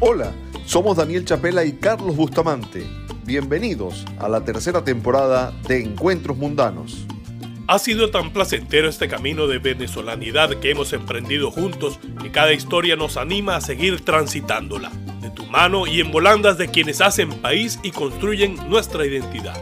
[0.00, 0.32] Hola,
[0.64, 2.86] somos Daniel Chapela y Carlos Bustamante.
[3.24, 7.04] Bienvenidos a la tercera temporada de Encuentros Mundanos.
[7.66, 12.94] Ha sido tan placentero este camino de venezolanidad que hemos emprendido juntos que cada historia
[12.94, 17.80] nos anima a seguir transitándola, de tu mano y en volandas de quienes hacen país
[17.82, 19.60] y construyen nuestra identidad.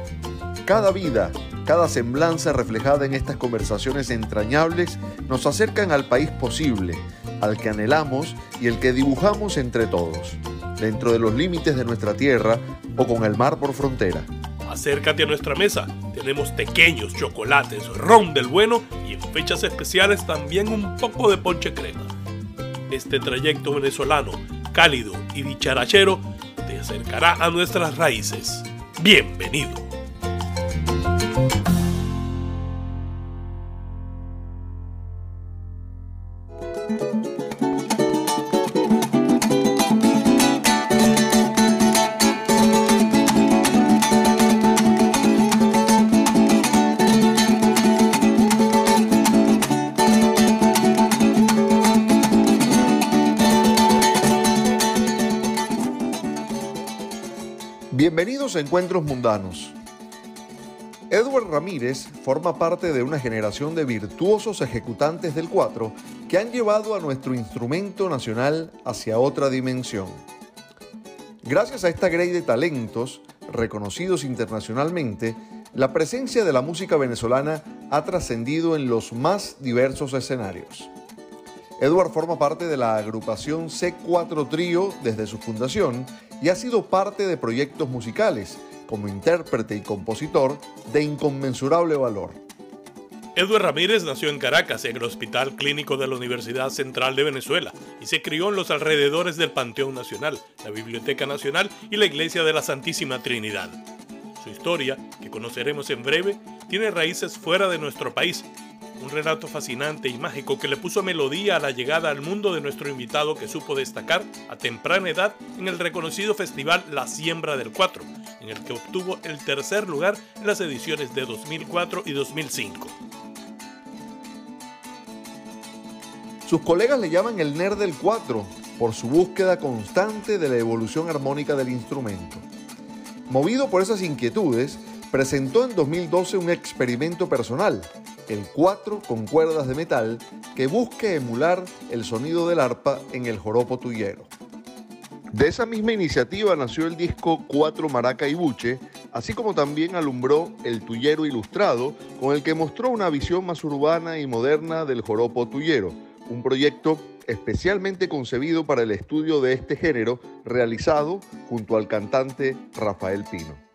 [0.67, 1.33] Cada vida,
[1.65, 4.99] cada semblanza reflejada en estas conversaciones entrañables
[5.31, 6.95] nos acercan al país posible,
[7.41, 10.37] al que anhelamos y el que dibujamos entre todos,
[10.79, 12.59] dentro de los límites de nuestra tierra
[12.97, 14.23] o con el mar por frontera.
[14.69, 15.87] Acércate a nuestra mesa.
[16.15, 21.73] Tenemos pequeños chocolates, ron del bueno y en fechas especiales también un poco de ponche
[21.73, 22.07] crema.
[22.91, 24.33] Este trayecto venezolano,
[24.73, 26.21] cálido y dicharachero,
[26.67, 28.63] te acercará a nuestras raíces.
[29.03, 29.86] Bienvenido.
[58.59, 59.73] Encuentros Mundanos.
[61.11, 65.93] Edward Ramírez forma parte de una generación de virtuosos ejecutantes del cuatro
[66.29, 70.09] que han llevado a nuestro instrumento nacional hacia otra dimensión.
[71.45, 73.21] Gracias a esta grey de talentos,
[73.53, 75.37] reconocidos internacionalmente,
[75.75, 80.91] la presencia de la música venezolana ha trascendido en los más diversos escenarios.
[81.81, 86.07] Edward forma parte de la agrupación C4 Trío desde su fundación
[86.41, 90.59] y ha sido parte de proyectos musicales como intérprete y compositor
[90.93, 92.31] de inconmensurable valor.
[93.35, 97.75] Edward Ramírez nació en Caracas, en el Hospital Clínico de la Universidad Central de Venezuela,
[98.01, 102.45] y se crió en los alrededores del Panteón Nacional, la Biblioteca Nacional y la Iglesia
[102.45, 103.69] de la Santísima Trinidad.
[104.43, 106.39] Su historia, que conoceremos en breve,
[106.71, 108.43] tiene raíces fuera de nuestro país,
[109.03, 112.61] un relato fascinante y mágico que le puso melodía a la llegada al mundo de
[112.61, 117.73] nuestro invitado que supo destacar a temprana edad en el reconocido festival La Siembra del
[117.73, 118.05] Cuatro,
[118.41, 122.89] en el que obtuvo el tercer lugar en las ediciones de 2004 y 2005.
[126.47, 128.47] Sus colegas le llaman el nerd del cuatro
[128.79, 132.37] por su búsqueda constante de la evolución armónica del instrumento.
[133.31, 134.79] Movido por esas inquietudes,
[135.11, 137.83] presentó en 2012 un experimento personal,
[138.29, 140.19] el 4 con cuerdas de metal,
[140.55, 144.27] que busque emular el sonido del arpa en el joropo tuyero.
[145.33, 148.79] De esa misma iniciativa nació el disco 4 Maraca y Buche,
[149.13, 154.19] así como también alumbró el Tuyero Ilustrado, con el que mostró una visión más urbana
[154.19, 155.93] y moderna del joropo tuyero,
[156.31, 163.25] un proyecto especialmente concebido para el estudio de este género, realizado junto al cantante Rafael
[163.31, 163.66] Pino.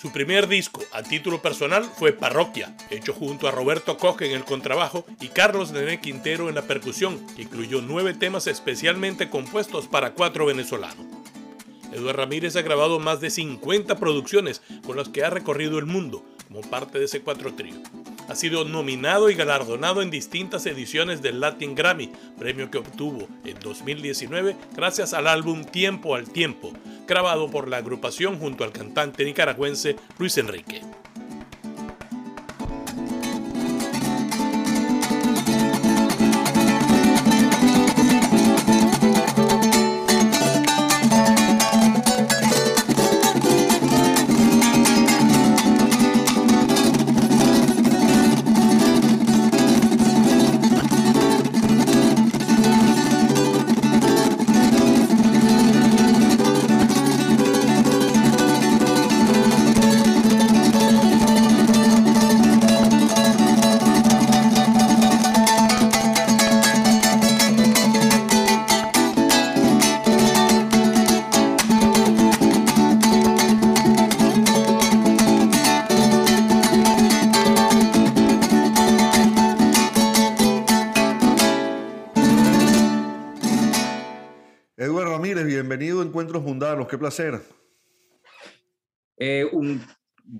[0.00, 4.44] Su primer disco a título personal fue Parroquia, hecho junto a Roberto Coge en el
[4.44, 10.12] contrabajo y Carlos Nené Quintero en la percusión, que incluyó nueve temas especialmente compuestos para
[10.12, 11.04] cuatro venezolanos.
[11.90, 16.24] Eduardo Ramírez ha grabado más de 50 producciones con las que ha recorrido el mundo
[16.46, 17.74] como parte de ese cuatro trío.
[18.28, 23.58] Ha sido nominado y galardonado en distintas ediciones del Latin Grammy, premio que obtuvo en
[23.58, 26.72] 2019 gracias al álbum Tiempo al Tiempo,
[27.06, 30.82] grabado por la agrupación junto al cantante nicaragüense Luis Enrique.
[86.88, 87.40] Qué placer.
[89.16, 89.82] Eh, un,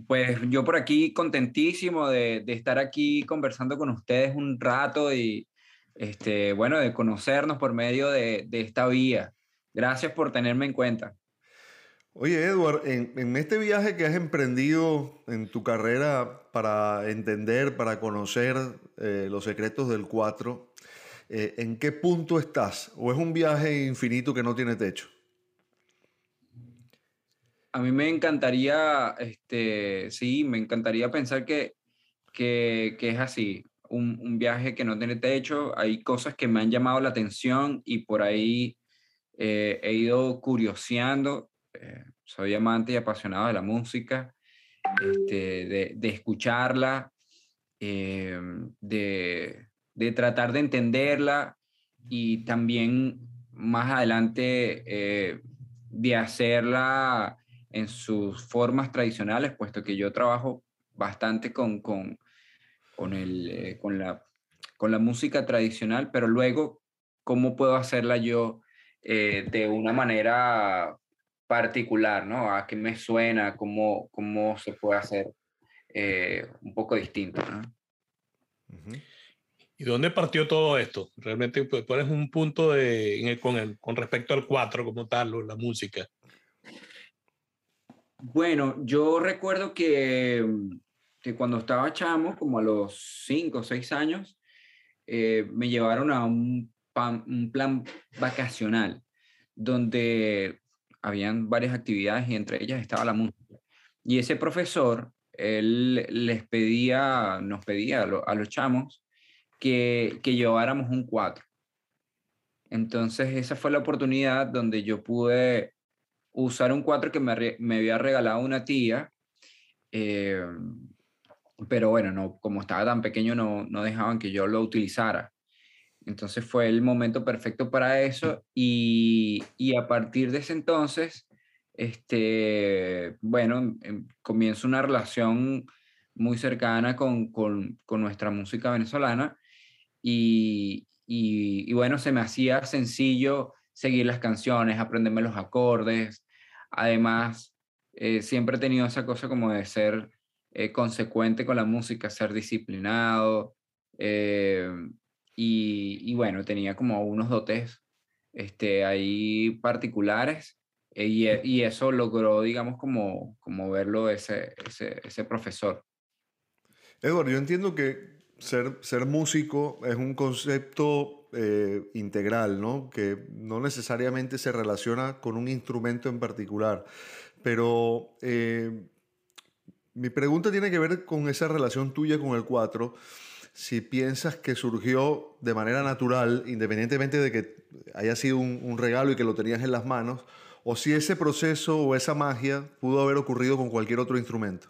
[0.07, 5.49] pues yo por aquí contentísimo de, de, estar aquí conversando con ustedes un rato y
[5.95, 9.33] este, bueno, de conocernos por medio de, de esta vía.
[9.75, 11.15] Gracias por tenerme en cuenta.
[12.13, 18.01] Oye, Edward, en, en, este viaje que has emprendido en tu carrera para entender, para
[18.01, 18.57] conocer
[18.97, 20.73] eh, los secretos del 4,
[21.29, 22.91] eh, ¿en qué punto estás?
[22.97, 25.09] ¿O es un viaje infinito que no tiene techo?
[27.73, 31.75] A mí me encantaría, este, sí, me encantaría pensar que,
[32.33, 36.61] que, que es así, un, un, viaje que no tiene techo, hay cosas que me
[36.61, 38.77] han llamado la atención y por ahí
[39.37, 44.35] eh, he ido curioseando, eh, soy amante y apasionado de la música,
[45.01, 47.13] este, de, de, escucharla,
[47.79, 48.41] eh,
[48.81, 51.57] de, de, tratar de entenderla
[52.09, 53.21] y también
[53.53, 55.43] más adelante
[55.91, 57.39] de hacerla
[57.71, 60.63] en sus formas tradicionales, puesto que yo trabajo
[60.95, 62.19] bastante con, con,
[62.97, 64.25] con, el, eh, con, la,
[64.77, 66.83] con la música tradicional, pero luego,
[67.25, 68.61] ¿cómo puedo hacerla yo
[69.03, 70.97] eh, de una manera
[71.47, 72.55] particular, ¿no?
[72.55, 73.57] ¿A qué me suena?
[73.57, 75.29] ¿Cómo, cómo se puede hacer
[75.89, 77.63] eh, un poco distinto, ¿no?
[79.81, 81.11] ¿Y dónde partió todo esto?
[81.17, 85.47] Realmente, pues, ¿cuál es un punto de, con, el, con respecto al cuatro como tal,
[85.47, 86.07] la música?
[88.21, 90.45] Bueno, yo recuerdo que,
[91.21, 94.37] que cuando estaba chamo, como a los cinco o seis años,
[95.07, 96.73] eh, me llevaron a un,
[97.53, 97.85] plan
[98.19, 99.05] vacacional
[99.55, 100.61] donde
[101.01, 103.55] habían varias actividades y entre ellas estaba la música.
[104.03, 109.05] Y ese profesor, él les pedía, nos pedía a, los chamos
[109.61, 111.45] que, que lleváramos un cuatro.
[112.69, 115.75] Entonces esa fue la oportunidad donde yo pude
[116.33, 117.33] usar un cuatro que me,
[117.77, 119.13] había regalado una tía,
[119.93, 120.45] eh,
[121.69, 125.33] pero bueno, no, como estaba tan pequeño no, no dejaban que yo lo utilizara.
[126.07, 131.27] Entonces fue el momento perfecto para eso y, y a partir de ese entonces,
[131.75, 135.67] este, bueno, em, comienzo una relación
[136.15, 139.39] muy cercana con, con, con nuestra música venezolana
[140.03, 146.25] y, y, bueno, se me hacía sencillo seguir las canciones, aprenderme los acordes,
[146.71, 147.55] Además,
[147.93, 150.11] eh, siempre he tenido esa cosa como de ser
[150.53, 153.57] eh, consecuente con la música, ser disciplinado.
[153.99, 154.71] Eh,
[155.41, 157.81] y, bueno, tenía como unos dotes
[158.33, 160.59] este, ahí particulares
[160.93, 165.85] y, y, eso logró, digamos, como, como verlo ese, ese, ese profesor.
[167.01, 172.91] Eduardo, yo entiendo que ser, ser músico es un concepto eh, integral, ¿no?
[172.91, 176.85] que no necesariamente se relaciona con un instrumento en particular.
[177.43, 178.87] Pero eh,
[179.95, 182.95] mi pregunta tiene que ver con esa relación tuya con el 4.
[183.53, 187.57] Si piensas que surgió de manera natural, independientemente de que
[187.95, 190.25] haya sido un, un regalo y que lo tenías en las manos,
[190.65, 194.69] o si ese proceso o esa magia pudo haber ocurrido con cualquier otro instrumento.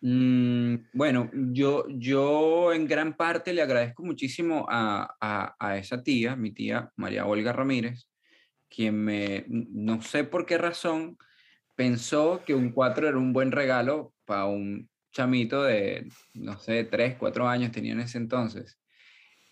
[0.00, 5.16] Mm, bueno, yo, yo en gran parte le agradezco muchísimo a,
[5.58, 8.08] a, esa tía, mi tía María Olga Ramírez,
[8.68, 11.16] quien me, no sé por qué razón,
[11.74, 17.16] pensó que un 4 era un buen regalo para un chamito de, no sé, 3,
[17.18, 18.78] 4 años tenía en ese entonces.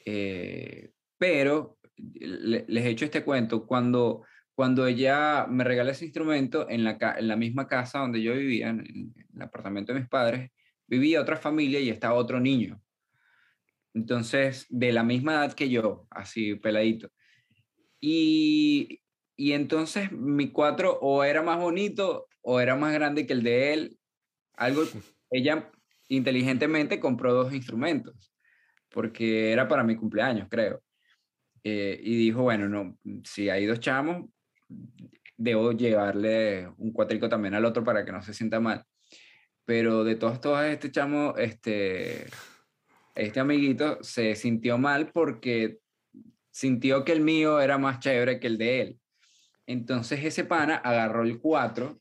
[0.04, 4.24] Eh, pero les he hecho este cuento, cuando
[4.54, 8.68] cuando ella me regala ese instrumento, en la, en la misma casa donde yo vivía,
[8.68, 10.50] en, el apartamento de mis padres,
[10.86, 12.80] vivía otra familia y estaba otro niño.
[13.94, 17.10] Entonces, de la misma edad que yo, así peladito.
[18.00, 19.00] Y,
[19.36, 23.72] y entonces mi cuatro o era más bonito o era más grande que el de
[23.72, 23.98] él.
[24.54, 24.82] Algo,
[25.30, 25.70] ella
[26.08, 28.32] inteligentemente compró dos instrumentos,
[28.90, 30.82] porque era para mi cumpleaños, creo.
[31.64, 34.28] Eh, y dijo, bueno, no, si hay dos chamos,
[35.36, 38.84] debo llevarle un cuatrico también al otro para que no se sienta mal.
[39.64, 42.26] Pero de todos, todos, este chamo, este,
[43.14, 45.78] este amiguito se sintió mal porque
[46.50, 48.98] sintió que el mío era más chévere que el de él.
[49.66, 51.98] Entonces ese pana agarró el 4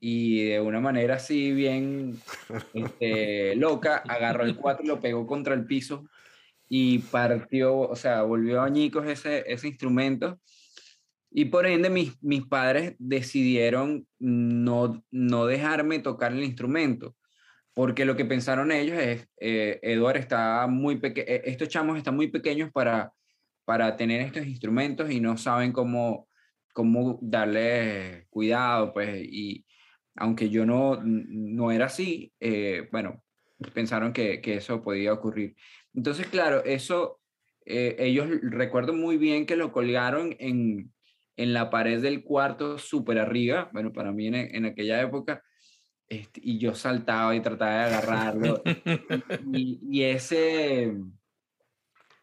[0.00, 2.20] y de una manera así bien
[2.74, 6.04] este, loca, agarró el 4 y lo pegó contra el piso
[6.68, 10.40] y partió, o sea, volvió a añicos ese, ese instrumento
[11.36, 17.16] y por ende mis, mis padres decidieron no, no dejarme tocar el instrumento,
[17.74, 22.14] porque lo que pensaron ellos es, eh, Eduardo está muy pequeño, eh, estos chamos están
[22.14, 23.12] muy pequeños para,
[23.64, 26.28] para tener estos instrumentos y no saben cómo,
[26.72, 29.66] cómo darle cuidado, pues, y
[30.14, 33.24] aunque yo no, no era así, eh, bueno,
[33.74, 35.56] pensaron que, que, eso podía ocurrir.
[35.94, 37.20] Entonces, claro, eso,
[37.66, 40.92] eh, ellos recuerdo muy bien que lo colgaron en,
[41.36, 45.42] en la pared del cuarto, súper arriba, bueno, para mí en, en aquella época,
[46.08, 48.62] este, y yo saltaba y trataba de agarrarlo.
[49.52, 50.94] y, y, ese,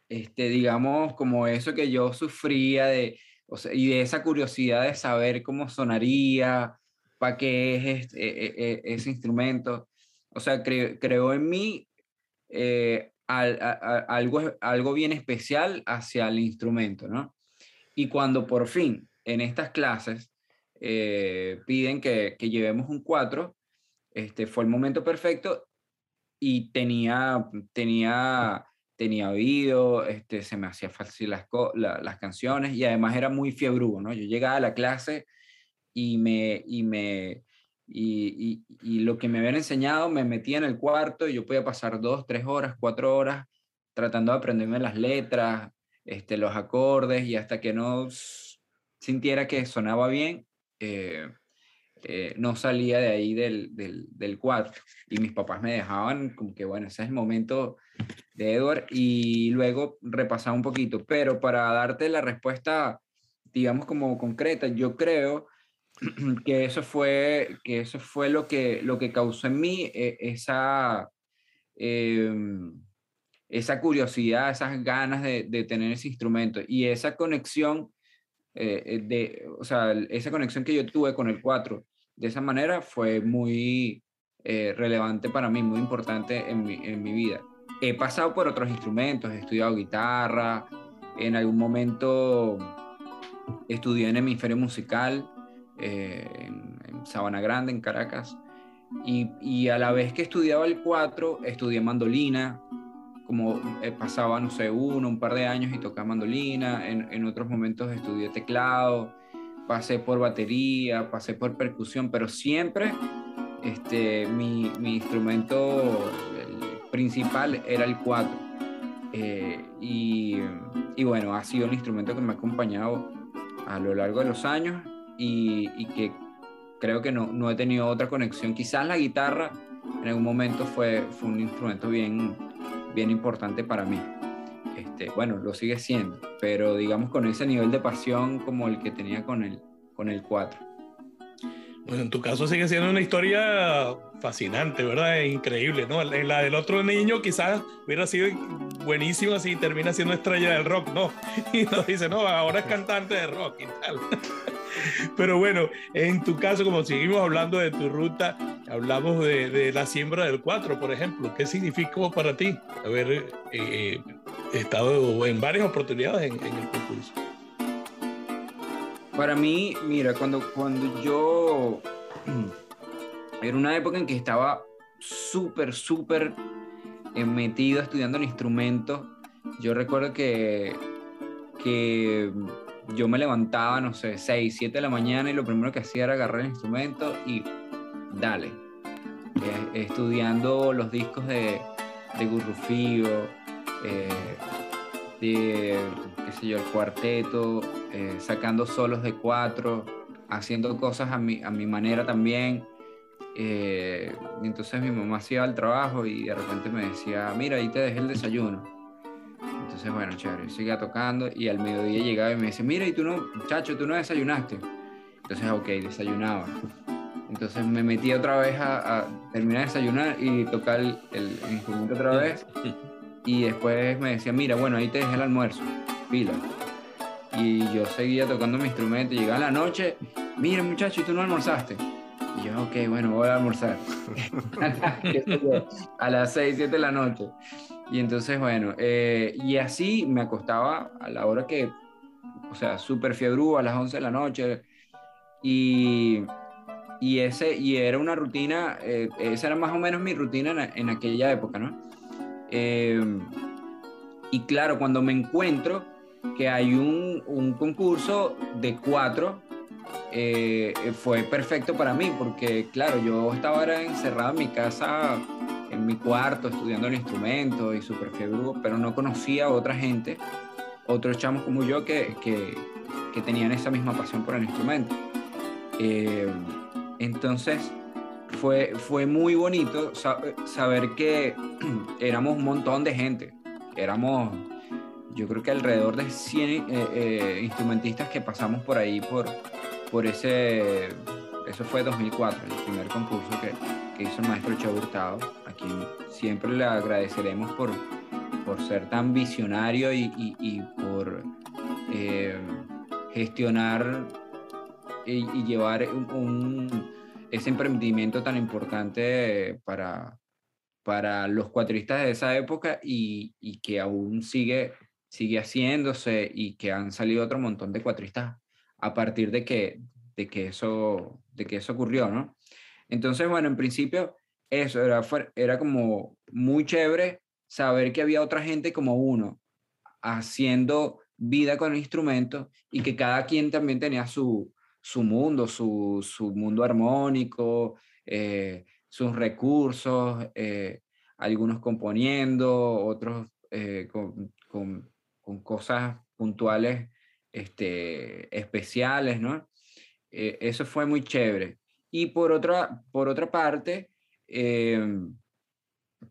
[0.07, 4.95] este, digamos, como eso que yo sufría de, o sea, y de esa curiosidad de
[4.95, 6.77] saber cómo sonaría,
[7.17, 9.89] para qué es este, e, e, e, ese instrumento.
[10.29, 11.87] O sea, creó en mí
[12.49, 17.35] eh, algo, algo bien especial hacia el instrumento, ¿no?
[17.95, 20.31] Y cuando por fin en estas clases
[20.79, 23.55] eh, piden que, que, llevemos un 4,
[24.13, 25.67] este, fue el momento perfecto
[26.39, 28.65] y tenía, tenía
[29.01, 33.99] tenía oído, este, se me hacía fácil las, las canciones y además era muy fiebrudo,
[33.99, 34.13] ¿no?
[34.13, 35.25] Yo llegaba a la clase
[35.91, 37.43] y me, y me,
[37.87, 41.63] y, y, lo que me habían enseñado me metía en el cuarto y yo podía
[41.63, 43.47] pasar dos, tres horas, cuatro horas
[43.95, 45.71] tratando de aprenderme las letras,
[46.05, 48.07] este, los acordes y hasta que no
[48.99, 50.45] sintiera que sonaba bien,
[50.79, 51.29] eh,
[52.03, 54.79] eh, no salía de ahí del, del, del, cuarto.
[55.07, 57.77] Y mis papás me dejaban como que, bueno, ese es el momento
[58.33, 58.85] de Edward.
[58.89, 61.05] Y luego repasaba un poquito.
[61.05, 62.99] Pero para darte la respuesta,
[63.53, 65.47] digamos, como concreta, yo creo
[66.45, 71.09] que eso fue, que eso fue lo, que, lo que causó en mí eh, esa,
[71.75, 72.81] em,
[73.51, 77.91] esa curiosidad, esas ganas de, de tener ese instrumento y esa conexión.
[78.53, 81.85] Eh, de, o sea, esa conexión que yo tuve con el 4
[82.17, 84.03] de esa manera fue muy
[84.43, 87.41] eh, relevante para mí, muy importante en mi, en mi, vida.
[87.81, 90.65] He pasado por otros instrumentos, he estudiado guitarra,
[91.17, 92.57] en algún momento
[93.67, 95.29] estudié en hemisferio musical,
[95.79, 96.71] eh, en,
[97.03, 98.37] Sabana Grande, en Caracas,
[99.03, 102.61] y, y, a la vez que estudiaba el cuatro, estudié mandolina,
[103.31, 107.23] como eh, pasaba, no sé, uno, un par de años y tocaba mandolina, en, en
[107.23, 109.13] otros momentos estudié teclado,
[109.69, 112.91] pasé por batería, pasé por percusión, pero siempre
[113.63, 116.11] este, mi, mi instrumento
[116.91, 118.29] principal era el 4.
[119.13, 120.35] Eh, y,
[120.97, 123.13] y, bueno, ha sido el instrumento que me ha acompañado
[123.65, 124.83] a lo largo de los años
[125.17, 126.11] y, y que
[126.81, 128.53] creo que no, no, he tenido otra conexión.
[128.53, 129.51] Quizás la guitarra
[130.01, 132.35] en algún momento fue, fue un instrumento bien,
[132.93, 133.99] bien importante para mí.
[134.77, 138.91] Este, bueno, lo sigue siendo, pero digamos con ese nivel de pasión como el que
[138.91, 139.61] tenía con el,
[139.95, 140.59] con el 4.
[141.85, 145.19] Bueno, en tu caso sigue siendo una historia fascinante, ¿verdad?
[145.19, 146.01] Es increíble, ¿no?
[146.01, 148.29] En la del otro niño quizás hubiera sido
[148.85, 151.11] buenísimo si termina siendo estrella del rock, ¿no?
[151.53, 153.99] Y nos dice, no, ahora es cantante de rock y tal.
[155.17, 158.37] Pero bueno, en tu caso, como seguimos hablando de tu ruta,
[158.69, 161.33] hablamos de, la siembra del 4, por ejemplo.
[161.35, 164.01] ¿Qué significó para ti haber eh,
[164.53, 167.11] estado en varias oportunidades en, en, el concurso?
[169.15, 171.81] Para mí, mira, cuando, cuando yo...
[173.41, 174.61] Era una época en que estaba
[174.99, 176.33] súper, súper
[177.15, 179.07] eh, metido estudiando el instrumento.
[179.59, 180.75] Yo recuerdo que,
[181.63, 182.31] que
[182.95, 186.05] yo me levantaba, no sé, 6, 7 de la mañana y lo primero que hacía
[186.05, 187.43] era agarrar el instrumento y
[188.13, 188.47] dale.
[188.47, 191.61] Eh, estudiando los discos de,
[192.17, 193.07] de Gurrufío,
[193.85, 194.09] eh,
[195.21, 195.79] de,
[196.25, 197.61] qué sé yo, el cuarteto,
[197.93, 199.85] eh, sacando solos de cuatro,
[200.29, 202.65] haciendo cosas a mi, a mi manera también.
[203.35, 207.69] Eh, entonces mi mamá se iba al trabajo y de repente me decía, mira, ahí
[207.69, 208.80] te dejé el desayuno
[209.71, 213.05] entonces, bueno, chévere, seguía tocando y al mediodía llegaba y me dice, mira, y tú
[213.05, 214.59] no, muchacho, tú no desayunaste.
[215.23, 216.45] Entonces, ok, desayunaba.
[217.29, 222.45] Entonces me metí otra vez a, terminar de desayunar y tocar el, instrumento otra vez.
[223.25, 225.61] Y después me decía, mira, bueno, ahí te dejé el almuerzo,
[226.09, 226.33] pila.
[227.37, 229.13] Y yo seguía tocando mi instrumento.
[229.13, 229.95] Llegaba la noche,
[230.35, 231.77] mira, muchacho, ¿y tú no almorzaste?
[232.37, 233.77] Y yo, ok, bueno, voy a almorzar.
[235.97, 237.29] a las 6, 7 de la noche.
[237.91, 241.69] Y entonces, bueno, eh, y así me acostaba a la hora que,
[242.49, 244.61] o sea, súper fiebrú, a las 11 de la noche.
[245.43, 246.23] Y,
[247.01, 250.89] y, ese, y era una rutina, eh, esa era más o menos mi rutina en,
[250.89, 251.77] aquella época, ¿no?
[252.49, 253.03] Eh,
[254.31, 255.83] y claro, cuando me encuentro
[256.37, 259.41] que hay un, un concurso de cuatro,
[260.93, 265.17] fue perfecto para mí, porque claro, yo estaba encerrado en mi casa
[265.71, 270.17] en mi cuarto estudiando el instrumento y súper fiebre, pero no conocía a otra gente,
[270.87, 272.57] otros chamos como yo que, que,
[273.13, 274.95] que tenían esa misma pasión por el instrumento.
[275.79, 276.31] Eh,
[276.99, 277.71] entonces
[278.39, 281.35] fue, fue muy bonito saber que
[281.99, 283.33] éramos un montón de gente,
[283.75, 284.29] éramos
[285.15, 286.63] yo creo que alrededor de 100 eh,
[286.93, 289.25] eh, instrumentistas que pasamos por ahí por,
[289.91, 290.89] por ese,
[291.47, 293.51] eso fue 2004, el primer concurso que,
[293.97, 295.19] que hizo el maestro Chavo Hurtado
[296.09, 297.71] siempre le agradeceremos por,
[298.45, 301.23] por ser tan visionario y, y, por,
[301.93, 302.39] eh,
[303.13, 304.07] gestionar
[305.05, 306.91] y, llevar un,
[307.31, 310.17] ese emprendimiento tan importante para,
[310.83, 314.73] para los cuatristas de esa época y, y, que aún sigue,
[315.09, 318.37] sigue haciéndose y que han salido otro montón de cuatristas
[318.77, 319.81] a partir de que,
[320.15, 322.35] de que, eso, de que eso ocurrió, ¿no?
[322.89, 324.15] Entonces, bueno, en principio
[324.49, 325.01] eso era,
[325.35, 329.39] era como muy chévere saber que había otra gente como uno
[330.01, 335.99] haciendo vida con el instrumento y que cada quien también tenía su, su mundo, su,
[336.01, 340.81] su mundo armónico, eh, sus recursos, eh,
[341.17, 344.91] algunos componiendo, otros eh, con, con,
[345.21, 346.89] con, cosas puntuales
[347.31, 349.47] este, especiales, ¿no?
[350.11, 351.57] Eso fue muy chévere.
[351.89, 353.91] Y por otra, por otra parte,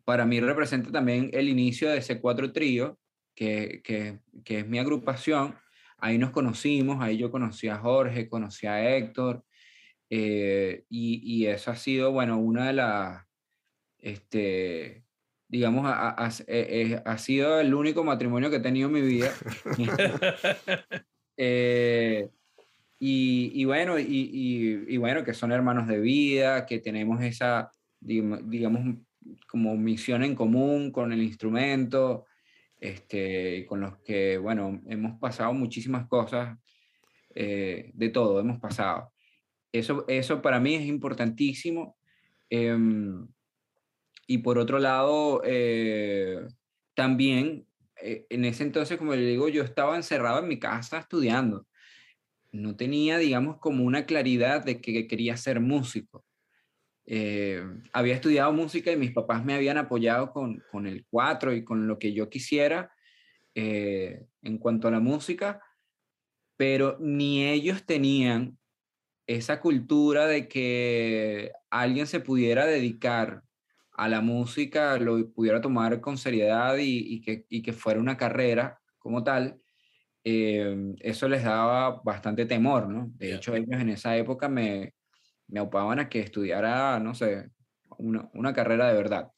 [0.05, 2.97] para mí representa también el inicio de ese cuatro trío,
[3.35, 5.55] que, que, que es mi agrupación,
[5.97, 9.43] ahí nos conocimos, ahí yo conocí a Jorge, conocí a Héctor,
[10.09, 13.25] eh, y, y, eso ha sido, bueno, una de las,
[13.99, 15.05] este,
[15.47, 19.31] digamos, ha, eh, eh, ha, sido el único matrimonio que he tenido en mi vida.
[23.03, 24.05] y, y, bueno, y,
[24.87, 28.95] y, bueno, que son hermanos de vida, que tenemos esa, digamos,
[29.47, 32.27] como misión en común con el instrumento,
[32.79, 36.59] este, con los que, bueno, hemos pasado muchísimas cosas,
[37.33, 39.11] eh, de todo hemos pasado.
[39.71, 41.97] Eso, eso para mí es importantísimo.
[42.51, 43.27] Em,
[44.27, 46.45] y por otro lado, eh,
[46.93, 47.65] también
[47.99, 51.65] eh, en ese entonces, como le digo, yo estaba encerrado en mi casa estudiando.
[52.51, 56.25] No tenía, digamos, como una claridad de que quería ser músico.
[57.05, 61.63] Eh, había estudiado música y mis papás me habían apoyado con, con el cuatro y
[61.63, 62.91] con lo que yo quisiera
[63.55, 65.61] eh, en cuanto a la música,
[66.55, 68.57] pero ni ellos tenían
[69.27, 73.43] esa cultura de que alguien se pudiera dedicar
[73.93, 78.79] a la música, lo pudiera tomar con seriedad y, que, y que, fuera una carrera
[78.99, 79.61] como tal.
[80.23, 83.11] Eh, eso les daba bastante temor, ¿no?
[83.15, 84.93] De hecho, ellos en esa época me,
[85.47, 87.49] me aupaban a que estudiara, no sé,
[87.97, 89.31] una, una carrera de verdad.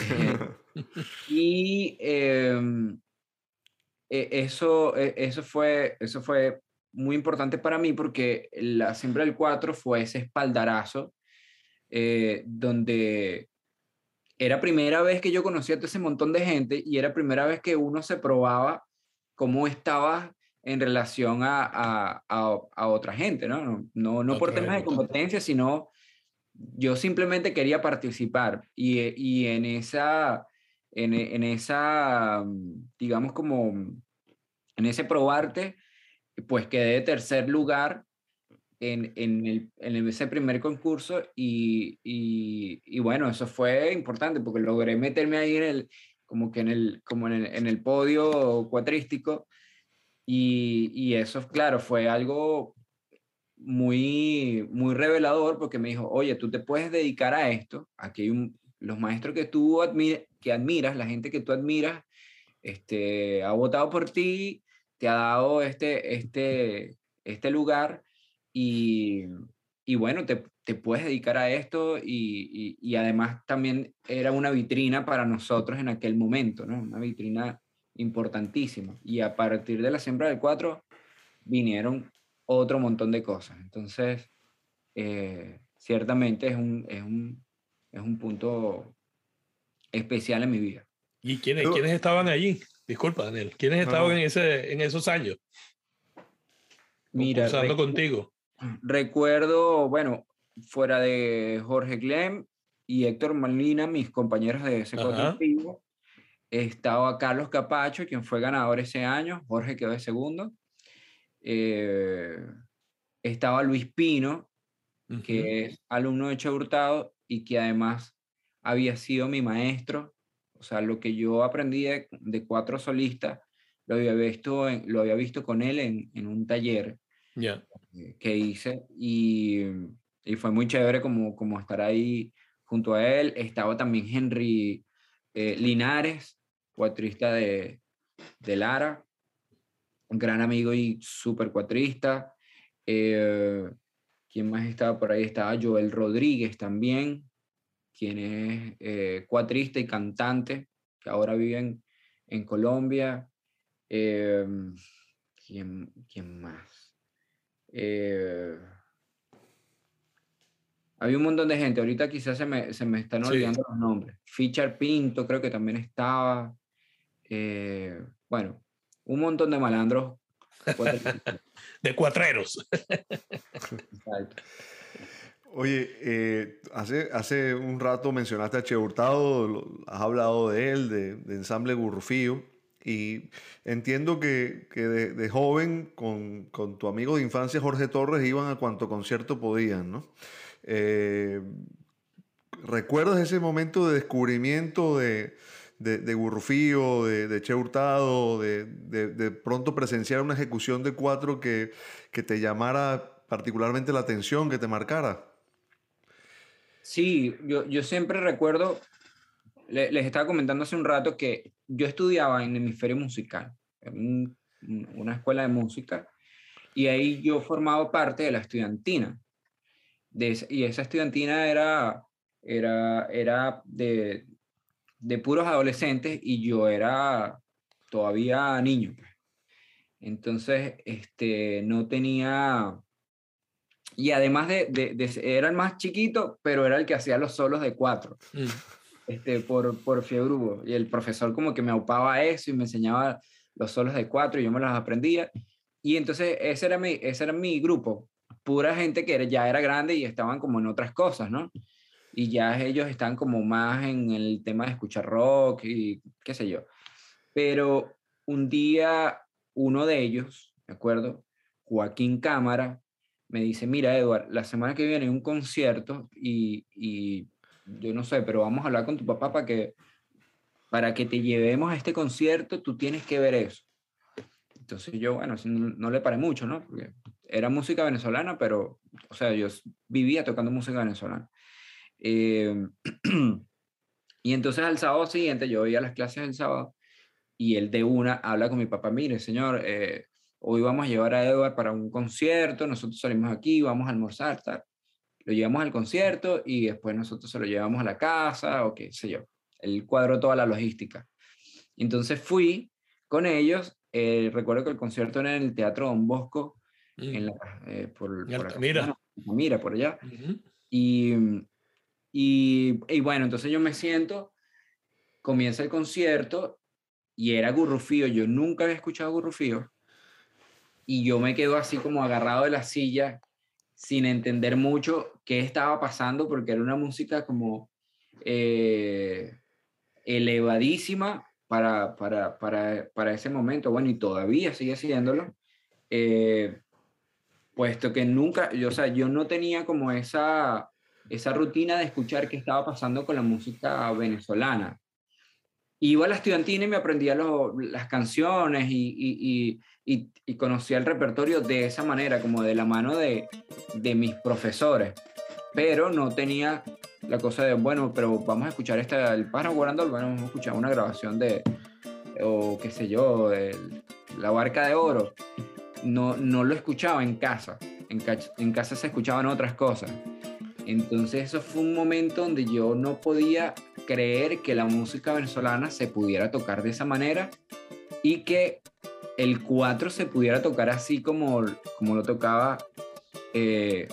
[0.00, 0.38] Eh,
[1.28, 3.00] y em,
[4.08, 6.60] e, eso, e, eso, fue, eso fue
[6.92, 11.12] muy importante para mí porque la siembra del 4 fue ese espaldarazo
[11.90, 13.48] eh, donde
[14.38, 17.46] era primera vez que yo conocía a todo ese montón de gente y era primera
[17.46, 18.84] vez que uno se probaba
[19.40, 23.88] cómo estaba en relación a, a, a, otra gente, ¿no?
[23.94, 25.88] No, no, por temas de competencia, sino
[26.52, 30.46] yo simplemente quería participar y, y en esa,
[30.90, 32.44] en, en, esa,
[32.98, 33.72] digamos como,
[34.76, 35.76] en ese probarte,
[36.46, 38.04] pues quedé de tercer lugar
[38.78, 44.60] en, en, el, en ese primer concurso y, y, y, bueno, eso fue importante porque
[44.60, 45.88] logré meterme ahí en el,
[46.30, 49.48] como que en el, como en el, en el podio cuatrístico
[50.24, 52.76] y, eso, claro, fue algo
[53.56, 57.88] muy, muy revelador porque me dijo, oye, tú te puedes dedicar a esto.
[57.96, 59.80] Aquí hay los maestros que tú
[60.40, 62.04] que admiras, la gente que tú admiras,
[62.62, 64.62] este, ha votado por ti,
[64.98, 68.04] te ha dado este, este, este lugar
[68.52, 69.24] y,
[69.84, 74.50] y bueno, te, te, puedes dedicar a esto y, y, y, además también era una
[74.50, 76.80] vitrina para nosotros en aquel momento, ¿no?
[76.80, 77.60] Una vitrina
[77.96, 78.98] importantísimo.
[79.04, 80.84] Y a partir de la siembra del 4
[81.40, 82.10] vinieron
[82.46, 83.58] otro montón de cosas.
[83.60, 84.30] Entonces,
[84.94, 87.44] eh, ciertamente es un, es, un,
[87.92, 88.94] es un punto
[89.92, 90.86] especial en mi vida.
[91.22, 92.60] ¿Y quiénes, ¿quiénes estaban allí?
[92.86, 93.54] Disculpa, Daniel.
[93.56, 95.36] ¿Quiénes estaban en, ese, en esos años?
[97.12, 98.32] Mira, contigo.
[98.82, 100.26] Recuerdo, bueno,
[100.62, 102.46] fuera de Jorge Glem
[102.86, 105.38] y Héctor Malina, mis compañeros de ese cuatro
[106.50, 110.52] estaba Carlos Capacho, quien fue ganador ese año, Jorge quedó de segundo.
[111.42, 112.38] Eh,
[113.22, 114.50] estaba Luis Pino,
[115.24, 118.16] que es alumno de Hurtado y que además
[118.62, 120.14] había sido mi maestro.
[120.54, 123.40] O sea, lo que yo aprendí de, cuatro solistas
[123.86, 126.98] lo había visto, lo había visto con él en, en un taller
[127.36, 129.64] eh, que hice y,
[130.24, 132.32] y, fue muy chévere como, como estar ahí
[132.64, 133.32] junto a él.
[133.36, 134.84] Estaba también Henry
[135.34, 136.38] eh, Linares,
[136.72, 137.80] cuatrista de,
[138.38, 139.04] de Lara,
[140.08, 142.34] un gran amigo y súper cuatrista.
[142.86, 143.70] Eh,
[144.28, 145.24] ¿Quién más estaba por ahí?
[145.24, 147.28] Estaba Joel Rodríguez también,
[147.96, 150.68] quien es eh, cuatrista y cantante,
[151.00, 151.80] que ahora vive
[152.26, 153.28] en, Colombia.
[153.88, 154.46] Eh,
[155.34, 156.94] ¿quién, ¿quién, más?
[161.00, 164.18] Había un montón de gente, ahorita quizás se me, se me están olvidando los nombres.
[164.24, 166.54] Fichar Pinto creo que también estaba.
[167.24, 168.62] Eh, bueno,
[169.04, 170.18] un montón de malandros.
[171.82, 172.68] de cuatreros.
[175.52, 181.16] Oye, eh, hace, hace un rato mencionaste a Che Hurtado, has hablado de él, de,
[181.16, 182.44] de Ensamble Gurrufío,
[182.84, 183.30] y
[183.64, 188.50] entiendo que, que de, de, joven con, con, tu amigo de infancia Jorge Torres iban
[188.50, 190.06] a cuanto concierto podían, ¿no?
[190.62, 191.40] Eh,
[192.64, 195.36] ¿Recuerdas ese momento de descubrimiento de,
[195.78, 201.72] de, de Gurrufío, de, Che Hurtado, de, pronto presenciar una ejecución de cuatro que,
[202.10, 205.24] que te llamara particularmente la atención, que te marcara?
[206.82, 208.78] Sí, yo, yo siempre recuerdo,
[209.68, 214.96] les, les estaba comentando hace un rato que yo estudiaba en hemisferio musical, en un,
[214.96, 216.06] una escuela de música,
[216.74, 219.18] y ahí yo formaba parte de la estudiantina.
[220.10, 222.04] De, y esa estudiantina era,
[222.42, 224.26] era, era de,
[224.98, 227.40] de puros adolescentes y yo era
[227.90, 228.94] todavía niño.
[228.96, 229.08] pues.
[230.00, 232.78] Entonces, este, no tenía...
[233.96, 237.34] Y además de, de, de, era el más chiquito, pero era el que hacía los
[237.34, 238.16] solos de cuatro.
[238.32, 238.46] Mm.
[239.06, 240.62] Este, por, por fiebre Hugo.
[240.64, 243.20] Y el profesor como que me aupaba eso y me enseñaba
[243.56, 245.30] los solos de cuatro y yo me los aprendía.
[245.82, 248.08] Y entonces ese era mi, ese era mi grupo,
[248.50, 251.52] pura gente que ya era grande y estaban como en otras cosas, ¿no?
[252.12, 256.48] Y ya ellos están como más en el tema de escuchar rock y qué sé
[256.48, 256.66] yo.
[257.32, 257.94] Pero
[258.26, 259.20] un día
[259.54, 261.24] uno de ellos, ¿de acuerdo?
[261.62, 262.80] Joaquín Cámara,
[263.28, 267.28] me dice, mira, Eduard, la semana que viene hay un concierto y, y
[267.66, 269.74] yo no sé, pero vamos a hablar con tu papá para que,
[270.70, 273.62] para que te llevemos a este concierto, tú tienes que ver eso.
[274.58, 276.66] Entonces yo, bueno, no, le paré mucho, ¿no?
[277.30, 279.48] Era música venezolana, pero, o sea, yo
[279.88, 281.28] vivía tocando música venezolana.
[281.98, 282.66] Eh,
[284.22, 286.74] y entonces al sábado siguiente, yo iba a las clases del sábado
[287.36, 290.06] y él de una habla con mi papá, mire, señor, eh,
[290.40, 294.42] hoy vamos a llevar a Edward para un concierto, nosotros salimos aquí, vamos a almorzar,
[294.42, 294.62] tal.
[295.24, 298.92] Lo llevamos al concierto y después nosotros se lo llevamos a la casa o qué
[298.92, 299.20] sé yo.
[299.60, 301.06] Él cuadró toda la logística.
[301.76, 302.70] Entonces fui
[303.08, 306.59] con ellos, eh, recuerdo que el concierto era en el Teatro Don Bosco,
[306.96, 307.02] mm.
[307.02, 307.32] en la,
[307.66, 308.98] eh, por, por acá, mira.
[309.16, 309.98] mira, por allá.
[310.02, 310.40] Uh -huh.
[310.70, 311.14] y,
[312.12, 314.32] y, y, bueno, entonces yo me siento,
[315.22, 316.60] comienza el concierto
[317.16, 319.70] y era Gurrufío, yo nunca había escuchado Gurrufío,
[320.86, 323.20] y yo me quedo así como agarrado de la silla,
[323.74, 327.70] sin entender mucho qué estaba pasando, porque era una música como
[328.24, 329.38] eh,
[330.04, 335.34] elevadísima para, para, para, para, ese momento, bueno, y todavía sigue siéndolo,
[335.90, 336.60] eh,
[337.54, 340.70] puesto que nunca, yo, o sea, yo no tenía como esa,
[341.08, 344.78] esa rutina de escuchar qué estaba pasando con la música venezolana.
[345.80, 348.94] Iba a la estudiantina y me aprendía las canciones y,
[349.84, 353.28] y, y, conocía el repertorio de esa manera, como de la mano de,
[353.74, 354.92] de mis profesores.
[355.54, 356.62] Pero no tenía
[357.08, 360.26] la cosa de, bueno, pero vamos a escuchar esta, el pájaro guardando, bueno, vamos a
[360.26, 361.42] escuchar una grabación de,
[362.22, 363.56] o qué sé yo, de
[364.18, 365.14] La Barca de Oro.
[365.84, 367.58] No, no lo escuchaba en casa.
[367.88, 368.02] En,
[368.38, 369.90] en casa se escuchaban otras cosas.
[370.66, 373.54] Entonces eso fue un momento donde yo no podía
[373.86, 377.30] creer que la música venezolana se pudiera tocar de esa manera
[378.02, 378.60] y que
[379.16, 381.44] el 4 se pudiera tocar así como,
[381.78, 382.58] como lo tocaba
[383.34, 383.88] eh,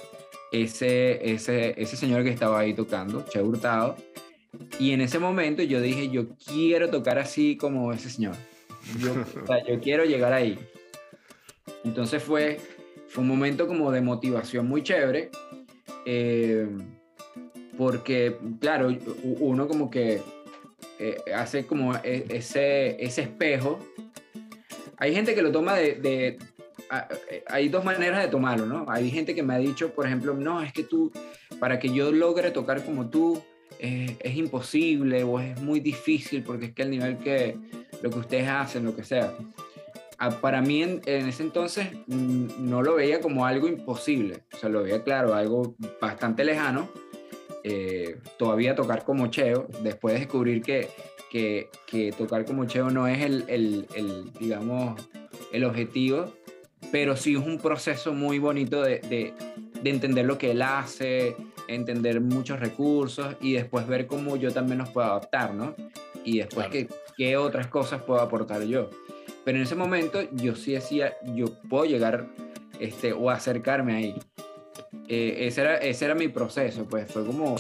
[0.52, 3.96] ese, ese, ese señor que estaba ahí tocando, Che Hurtado.
[4.80, 8.36] Y en ese momento yo dije, yo quiero tocar así como ese señor.
[9.00, 10.58] Yo, o sea, yo quiero llegar ahí.
[11.84, 12.60] Entonces fue,
[13.08, 15.30] fue un momento como de motivación muy chévere.
[16.06, 16.68] Eh,
[17.78, 18.96] porque, claro,
[19.40, 20.22] uno como que
[21.00, 23.80] eh, hace como e, ese, ese espejo.
[24.98, 26.38] Hay gente que lo toma de, de
[27.48, 28.86] hay dos maneras de tomarlo, ¿no?
[28.88, 31.12] Hay gente que me ha dicho, por ejemplo, no, es que tú,
[31.60, 33.42] para que yo logre tocar como tú,
[33.80, 37.58] eh, es imposible o es muy difícil porque es que el nivel que
[38.02, 39.34] lo que ustedes hacen, lo que sea.
[40.42, 44.70] Para mí en, en ese entonces mm, no lo veía como algo imposible, o sea,
[44.70, 46.90] lo veía claro, algo bastante lejano,
[47.64, 50.90] eh, todavía tocar como Cheo, después de descubrir que,
[51.30, 55.00] que, que tocar como Cheo no es el, el, el, digamos,
[55.52, 56.34] el objetivo,
[56.92, 59.34] pero sí es un proceso muy bonito de, de,
[59.82, 61.36] de, entender lo que él hace,
[61.68, 65.76] entender muchos recursos y después ver cómo yo también los puedo adaptar, ¿no?
[66.24, 66.88] Y después claro.
[67.18, 68.90] qué otras cosas puedo aportar yo.
[69.48, 72.28] Pero en ese momento yo sí decía, yo puedo llegar
[72.82, 74.16] este, o acercarme ahí.
[75.08, 77.56] Eh, ese, era, ese era mi proceso, pues fue como,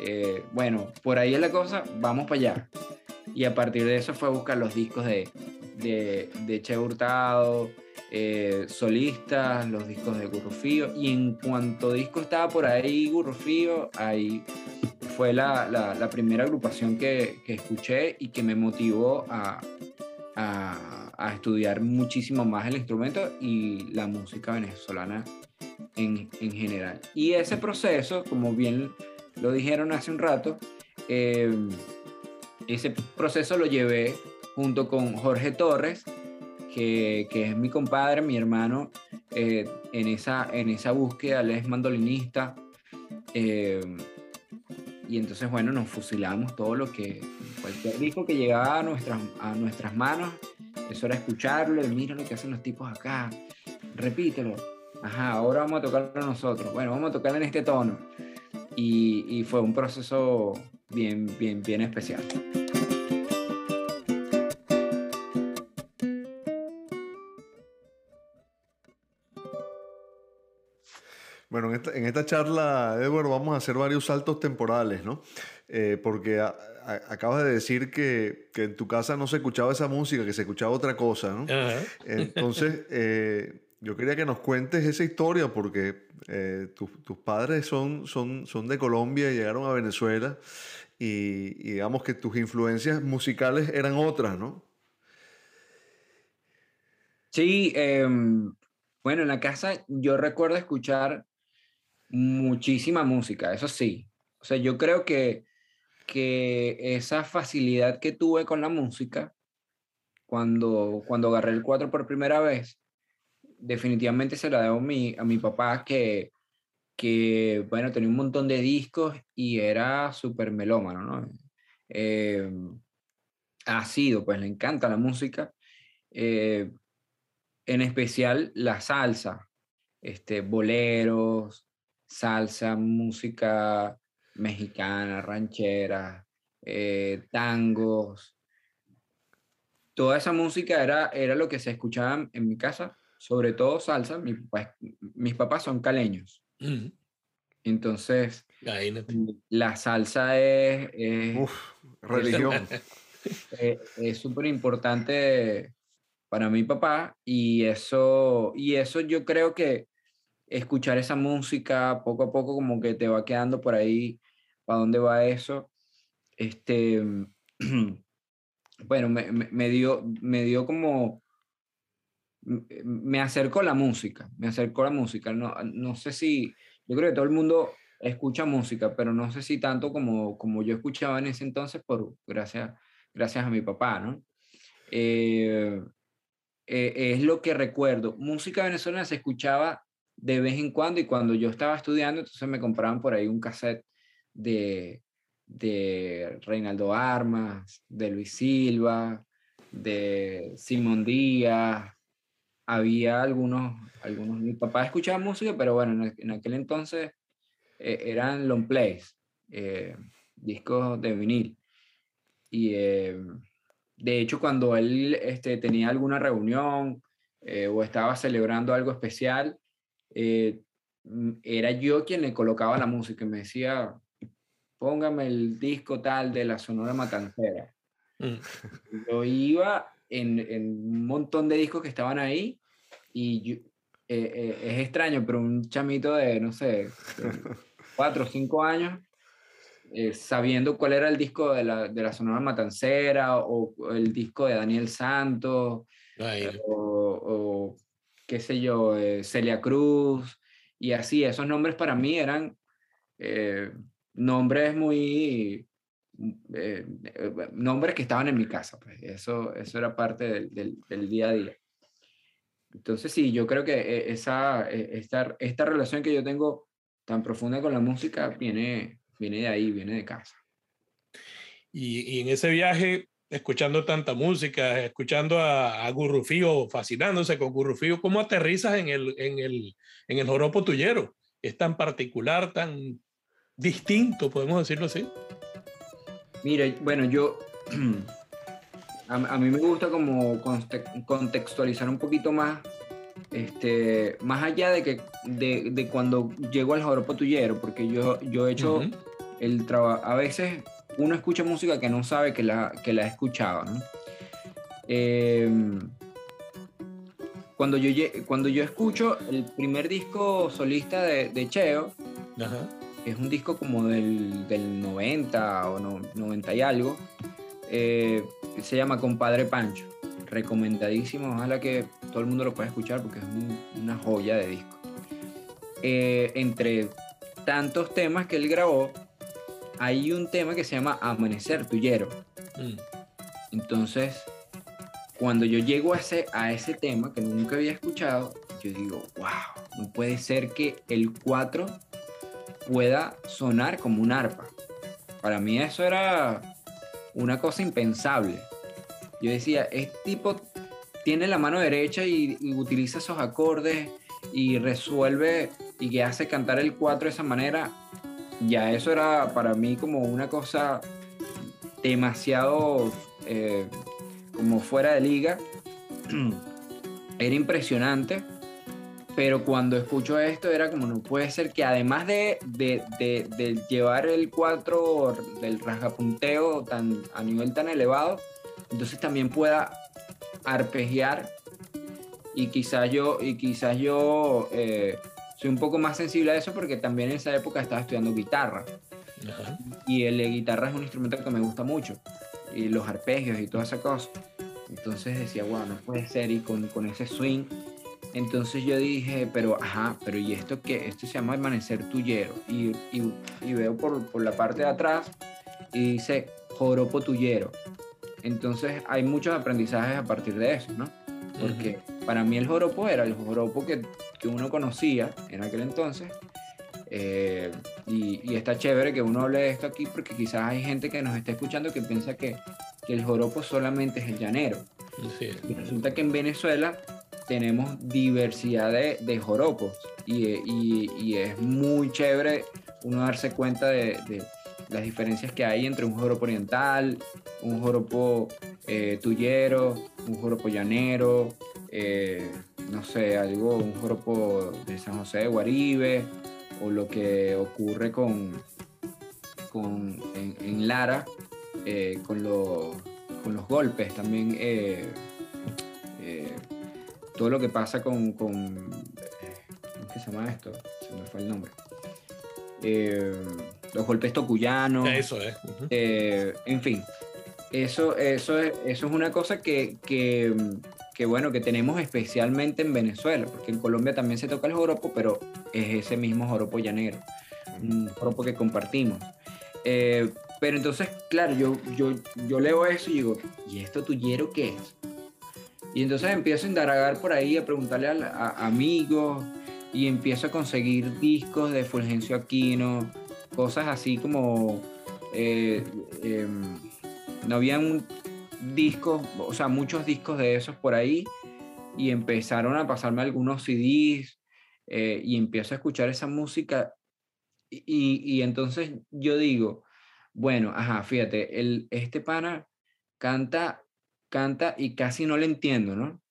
[0.00, 2.68] eh, bueno, por ahí es la cosa, vamos para allá.
[3.34, 5.28] Y a partir de eso fue buscar los discos de,
[5.78, 7.68] de, de Che Hurtado,
[8.12, 10.94] eh, solistas, los discos de Gurrufío.
[10.94, 14.44] Y en cuanto disco estaba por ahí, Gurrufío, ahí
[15.16, 19.60] fue la, la, primera agrupación que, que, escuché y que me motivó a,
[21.26, 25.24] a, estudiar muchísimo más el instrumento y la música venezolana
[25.96, 27.00] en, en general.
[27.14, 28.90] Y ese proceso, como bien
[29.40, 30.58] lo dijeron hace un rato,
[31.08, 31.52] eh,
[32.68, 34.14] ese proceso lo llevé
[34.54, 36.04] junto con Jorge Torres,
[36.74, 38.90] que, que es mi compadre, mi hermano,
[39.34, 42.54] eh, en, esa, en esa búsqueda, él es mandolinista.
[43.32, 43.80] Eh,
[45.08, 47.20] y entonces, bueno, nos fusilamos todo lo que,
[47.60, 50.32] cualquier disco que llegaba a nuestras, a nuestras manos,
[50.90, 53.30] eso era escucharlo, mira lo que hacen los tipos acá,
[53.94, 54.54] repítelo.
[55.02, 56.72] Ajá, ahora vamos a tocarlo nosotros.
[56.72, 57.98] Bueno, vamos a tocarlo en este tono.
[58.76, 60.54] Y, y fue un proceso
[60.88, 62.22] bien, bien, bien especial.
[71.54, 75.22] Bueno, en esta, en esta, charla, Edward, vamos a hacer varios saltos temporales, ¿no?
[75.68, 79.70] Eh, porque a, a, acabas de decir que, que, en tu casa no se escuchaba
[79.70, 81.42] esa música, que se escuchaba otra cosa, ¿no?
[81.42, 81.86] Uh -huh.
[82.06, 88.08] Entonces, eh, yo quería que nos cuentes esa historia porque eh, tu, tus padres son,
[88.08, 90.36] son, son de Colombia y llegaron a Venezuela
[90.98, 94.64] y, y digamos que tus influencias musicales eran otras, ¿no?
[97.30, 98.04] Sí, eh,
[99.04, 101.26] bueno, en la casa yo recuerdo escuchar
[102.14, 104.08] muchísima música, eso sí.
[104.38, 105.44] O sea, yo creo que,
[106.06, 109.34] que esa facilidad que tuve con la música,
[110.26, 112.78] cuando, cuando agarré el 4 por primera vez,
[113.42, 116.30] definitivamente se la debo a mi, a mi papá que,
[116.96, 121.30] que, bueno, tenía un montón de discos y era súper melómano, ¿no?
[121.88, 122.50] Eh,
[123.66, 125.52] ha sido, pues le encanta la música,
[126.10, 126.70] eh,
[127.66, 129.48] en especial la salsa,
[130.00, 131.66] este, boleros,
[132.06, 133.98] salsa, música
[134.34, 136.26] mexicana, ranchera,
[136.62, 138.36] eh, tangos.
[139.94, 144.18] Toda esa música era, era lo que se escuchaba en mi casa, sobre todo salsa.
[144.18, 144.76] Mi papá,
[145.14, 146.42] mis papás son caleños.
[146.58, 146.88] Mm.
[147.64, 148.46] Entonces,
[149.48, 150.90] la salsa es...
[150.92, 152.66] es Uf, religión.
[153.96, 155.72] es súper importante
[156.28, 159.86] para mi papá y eso, y eso yo creo que
[160.46, 164.20] escuchar esa música poco a poco como que te va quedando por ahí
[164.64, 165.70] para dónde va eso.
[166.36, 167.02] Este,
[168.84, 171.22] bueno, me, me, dio, me dio como,
[172.42, 175.32] me acercó la música, me acercó la música.
[175.32, 176.54] No, no sé si,
[176.86, 180.62] yo creo que todo el mundo escucha música, pero no sé si tanto como, como
[180.62, 182.72] yo escuchaba en ese entonces, por, gracias,
[183.12, 184.22] gracias a mi papá, ¿no?
[184.90, 185.80] Eh,
[186.66, 188.16] eh, es lo que recuerdo.
[188.16, 189.83] Música venezolana se escuchaba
[190.16, 193.40] de vez en cuando y cuando yo estaba estudiando, entonces me compraban por ahí un
[193.40, 193.84] cassette
[194.32, 195.02] de,
[195.46, 199.24] de Reinaldo Armas, de Luis Silva,
[199.70, 201.90] de Simón Díaz.
[202.66, 207.10] Había algunos, algunos, mi papá escuchaba música, pero bueno, en, aquel entonces
[207.78, 209.16] eh, eran long plays,
[209.50, 209.96] eh,
[210.34, 211.58] discos de vinil.
[212.50, 213.20] Y eh,
[213.96, 217.02] de hecho, cuando él este, tenía alguna reunión
[217.70, 219.58] o estaba celebrando algo especial,
[220.10, 220.60] eh,
[221.42, 223.94] era yo quien le colocaba la música y me decía,
[224.78, 227.72] póngame el disco tal de la Sonora Matancera.
[228.18, 228.34] Mm.
[229.08, 232.58] Yo iba en, en, un montón de discos que estaban ahí
[233.12, 233.54] y yo,
[234.06, 236.90] eh, eh, es extraño, pero un chamito de, no sé,
[237.96, 239.00] cuatro o cinco años,
[239.92, 244.12] eh, sabiendo cuál era el disco de la, de la Sonora Matancera o, o, el
[244.12, 245.86] disco de Daniel Santos
[246.18, 247.76] o, o,
[248.26, 250.40] qué sé yo, eh, Celia Cruz
[250.78, 252.56] y así, esos nombres para mí eran
[253.18, 253.72] eh,
[254.14, 255.66] nombres muy,
[256.52, 256.86] eh,
[257.52, 261.30] nombres que estaban en mi casa, pues eso, eso era parte del, del, del, día
[261.30, 261.56] a día.
[262.72, 266.68] Entonces sí, yo creo que esa, esta, esta relación que yo tengo
[267.04, 270.34] tan profunda con la música viene, viene de ahí, viene de casa.
[271.70, 278.00] Y, y en ese viaje, escuchando tanta música, escuchando a, a Gurrufío, fascinándose con Gurrufío,
[278.00, 279.76] ¿cómo aterrizas en el, en, el,
[280.08, 281.14] en el joropo tuyero?
[281.42, 283.00] Es tan particular, tan
[283.56, 285.08] distinto, podemos decirlo así.
[286.42, 287.38] Mira, bueno, yo,
[289.08, 290.40] a, a mí me gusta como
[291.06, 292.60] contextualizar un poquito más
[293.30, 298.48] este, más allá de que de, de cuando llego al joropo tuyero, porque yo, yo
[298.48, 298.82] he hecho
[299.40, 300.62] el trabajo, a veces
[300.98, 303.82] uno escucha música que no sabe que la, que la escuchaba, ¿no?
[304.86, 305.80] Em,
[307.56, 311.92] cuando, yo, cuando yo escucho el primer disco solista de, de Cheo,
[313.06, 316.96] es un disco como del, del 90 o no, 90 y algo,
[317.70, 318.24] eh,
[318.62, 319.84] se llama Compadre Pancho
[320.26, 323.24] recomendadísimo, ojalá que todo el mundo lo pueda escuchar porque es
[323.80, 324.78] una joya de disco.
[325.82, 326.88] Eh, entre
[327.44, 328.90] tantos temas que él grabó,
[329.78, 332.08] hay un tema que se llama Amanecer Tuyero.
[332.56, 332.78] Mm.
[333.52, 334.22] Entonces,
[335.18, 339.28] cuando yo llego a ese, a ese tema que nunca había escuchado, yo digo, wow,
[339.78, 341.66] no puede ser que el 4
[342.70, 344.44] pueda sonar como un arpa.
[345.20, 346.40] Para mí eso era
[347.14, 348.38] una cosa impensable.
[349.22, 350.40] Yo decía, este tipo
[351.04, 353.88] tiene la mano derecha y, utiliza esos acordes
[354.32, 357.70] y resuelve y que hace cantar el 4 de esa manera.
[358.48, 360.80] Ya eso era para mí como una cosa
[361.82, 362.92] demasiado
[363.26, 363.66] eh,
[364.34, 365.38] como fuera de liga.
[367.18, 368.22] era impresionante.
[369.16, 374.28] Pero cuando escucho esto era como no puede ser que además de, de llevar el
[374.28, 378.18] 4 del rasgapunteo tan, a nivel tan elevado,
[378.72, 379.70] entonces también pueda
[380.44, 381.30] arpegiar
[382.34, 384.98] y quizás yo, y quizás yo eh,
[385.44, 388.64] soy un poco más sensible a eso porque también en esa época estaba estudiando guitarra.
[389.86, 392.00] Y el de guitarra es un instrumento que me gusta mucho.
[392.54, 394.08] Y los arpegios y toda esa cosa.
[394.70, 396.30] Entonces decía, bueno, no puede ser.
[396.30, 397.44] Y con, con ese swing.
[398.14, 400.88] Entonces yo dije, pero ajá, pero ¿y esto qué?
[400.88, 402.32] Esto se llama Amanecer Tuyero.
[402.48, 405.10] Y, y, y veo por, por, la parte de atrás
[405.74, 407.52] y dice Joropo Tuyero.
[408.22, 410.88] Entonces hay muchos aprendizajes a partir de eso, ¿no?
[411.40, 413.82] Porque para mí el joropo era el joropo que,
[414.18, 416.10] que uno conocía en aquel entonces.
[416.90, 417.50] Eh,
[417.86, 421.16] y, está chévere que uno hable de esto aquí porque quizás hay gente que nos
[421.16, 422.36] está escuchando que piensa que,
[422.86, 424.58] que el joropo solamente es el llanero.
[425.48, 426.78] Y resulta que en Venezuela
[427.26, 429.72] tenemos diversidad de, de joropos
[430.06, 432.44] y, y, y, es muy chévere
[432.84, 434.22] uno darse cuenta de, de
[434.68, 436.98] las diferencias que hay entre un joropo oriental,
[437.42, 438.28] un joropo
[438.66, 439.74] eh, tuyero,
[440.06, 441.34] un joropo llanero,
[441.68, 442.30] eh,
[442.70, 446.04] no sé, algo, un joropo de San José de Guaribe,
[446.62, 448.32] o lo que ocurre con,
[449.52, 451.04] con en, Lara,
[451.66, 452.22] eh, con,
[453.22, 454.38] con, los golpes también.
[457.16, 460.52] todo lo que pasa con, con ¿cómo se llama esto?
[460.80, 461.50] Se me fue el nombre
[463.74, 464.88] los golpes tocuyanos.
[464.88, 465.36] Eso es.
[465.70, 466.82] en fin,
[467.62, 473.26] eso, eso, es, eso es una cosa que, que, bueno, que tenemos especialmente en Venezuela,
[473.26, 475.20] porque en Colombia también se toca el joropo, pero
[475.52, 476.98] es ese mismo joropo llanero,
[477.62, 478.98] un joropo que compartimos.
[479.64, 481.94] Eh, pero entonces, claro, yo, yo,
[482.26, 484.74] yo leo eso y digo, ¿y esto tuyero qué es?
[485.74, 489.24] Y entonces empiezo a indagar por ahí, a preguntarle a, amigos,
[489.72, 492.90] y empiezo a conseguir discos de Fulgencio Aquino,
[493.36, 494.60] cosas así como...
[495.16, 495.62] Eh,
[496.02, 496.73] em,
[497.26, 497.86] no habían
[498.54, 501.04] discos, o sea, muchos discos de esos por ahí
[501.76, 504.20] y empezaron a pasarme algunos CDs
[504.66, 506.74] eh, y empiezo a escuchar esa música
[507.50, 509.64] y, y, entonces yo digo,
[510.12, 512.48] bueno, ajá, fíjate, el, este pana
[512.98, 513.62] canta,
[514.08, 516.02] canta y casi no le entiendo, ¿no?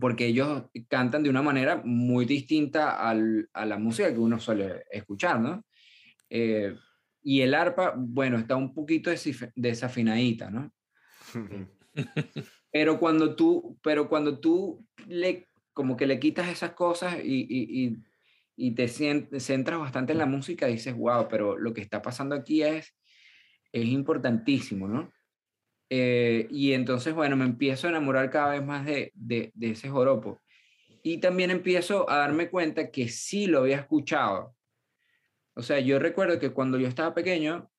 [0.00, 4.84] Porque ellos cantan de una manera muy distinta al, a la música que uno suele
[4.90, 5.64] escuchar, ¿no?
[6.30, 6.74] Eh,
[7.28, 9.10] y el arpa, bueno, está un poquito
[9.56, 10.72] desafinadita, ¿no?
[12.72, 17.98] pero cuando tú, pero cuando tú le, como que le quitas esas cosas y,
[18.56, 22.62] y, te centras bastante en la música, dices, wow, pero lo que está pasando aquí
[22.62, 22.94] es,
[23.72, 25.12] es importantísimo, ¿no?
[25.90, 29.88] Eh, y entonces, bueno, me empiezo a enamorar cada vez más de, de, de ese
[29.88, 30.40] joropo.
[31.02, 34.55] Y también empiezo a darme cuenta que sí lo había escuchado,
[35.56, 37.70] o sea, yo recuerdo que cuando yo estaba pequeño,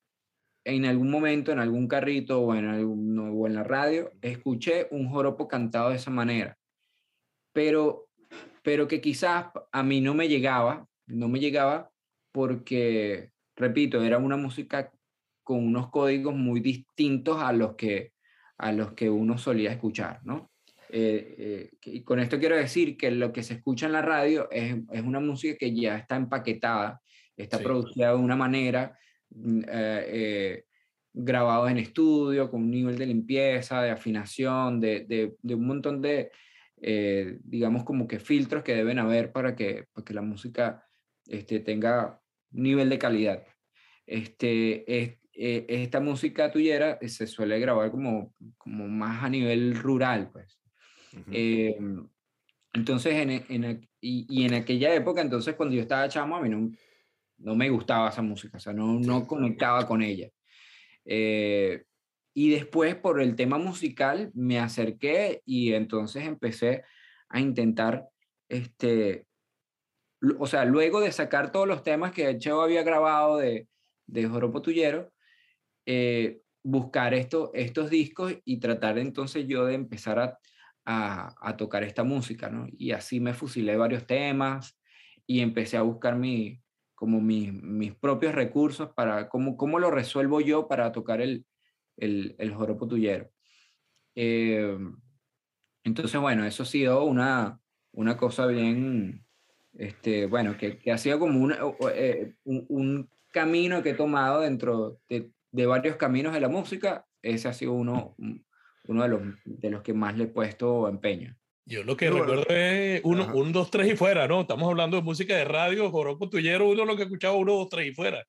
[0.65, 5.07] en algún momento, en algún carrito o en, algún, o en la radio, escuché un
[5.09, 6.57] joropo cantado de esa manera.
[7.53, 8.09] Pero,
[8.63, 11.91] pero que quizás a mí no me llegaba, no me llegaba
[12.32, 14.91] porque, repito, era una música
[15.43, 18.13] con unos códigos muy distintos a los que,
[18.57, 20.51] a los que uno solía escuchar, ¿no?
[20.89, 24.49] Eh, eh, y con esto quiero decir que lo que se escucha en la radio
[24.49, 27.01] es, es una música que ya está empaquetada
[27.38, 28.97] está producida de una manera,
[29.29, 30.63] mm, eh, eh,
[31.13, 36.31] grabado en estudio, con un nivel de limpieza, de afinación, de, de, un montón de,
[36.81, 40.85] eh, digamos, como que filtros que deben haber para que, para que la música
[41.27, 42.21] este, tenga
[42.51, 43.43] nivel de calidad.
[44.05, 50.29] Este, es, eh, esta música tuyera se suele grabar como, como más a nivel rural,
[50.31, 50.59] pues.
[51.31, 52.07] Em,
[52.73, 56.49] entonces, en, en, y, y, en aquella época, entonces, cuando yo estaba chamo, a mí
[56.49, 56.69] no,
[57.38, 60.29] no me gustaba esa música, o sea, no, no conectaba con ella.
[61.05, 61.83] Eh,
[62.33, 66.83] y después, por el tema musical, me acerqué y entonces empecé
[67.29, 68.07] a intentar,
[68.49, 69.25] este,
[70.39, 73.67] o sea, luego de sacar todos los temas que Cheo había grabado de,
[74.05, 75.11] de Joropo Tullero,
[75.85, 80.39] eh, buscar esto, estos discos y tratar entonces yo de empezar a,
[81.41, 82.67] a, tocar esta música, ¿no?
[82.77, 84.79] Y así me fusilé varios temas
[85.25, 86.61] y empecé a buscar mi,
[86.97, 91.45] como mis propios recursos para cómo, cómo lo resuelvo yo para tocar el,
[91.95, 93.29] el, el joropo tuyero.
[94.15, 94.75] Eh,
[95.83, 97.59] entonces, bueno, eso ha sido una,
[97.91, 99.23] una cosa bien,
[99.75, 101.59] este, bueno, que, que ha sido como una,
[101.93, 107.05] eh, un, un, camino que he tomado dentro de, de, varios caminos de la música.
[107.21, 108.15] Ese ha sido uno,
[108.87, 111.37] uno de los, de los que más le he puesto empeño.
[111.68, 114.41] Yo lo que recuerdo es uno, un, dos, tres y fuera, ¿no?
[114.41, 117.89] Estamos hablando de música de radio, joropo tuyero, uno lo que escuchaba uno, dos, tres
[117.89, 118.26] y fuera.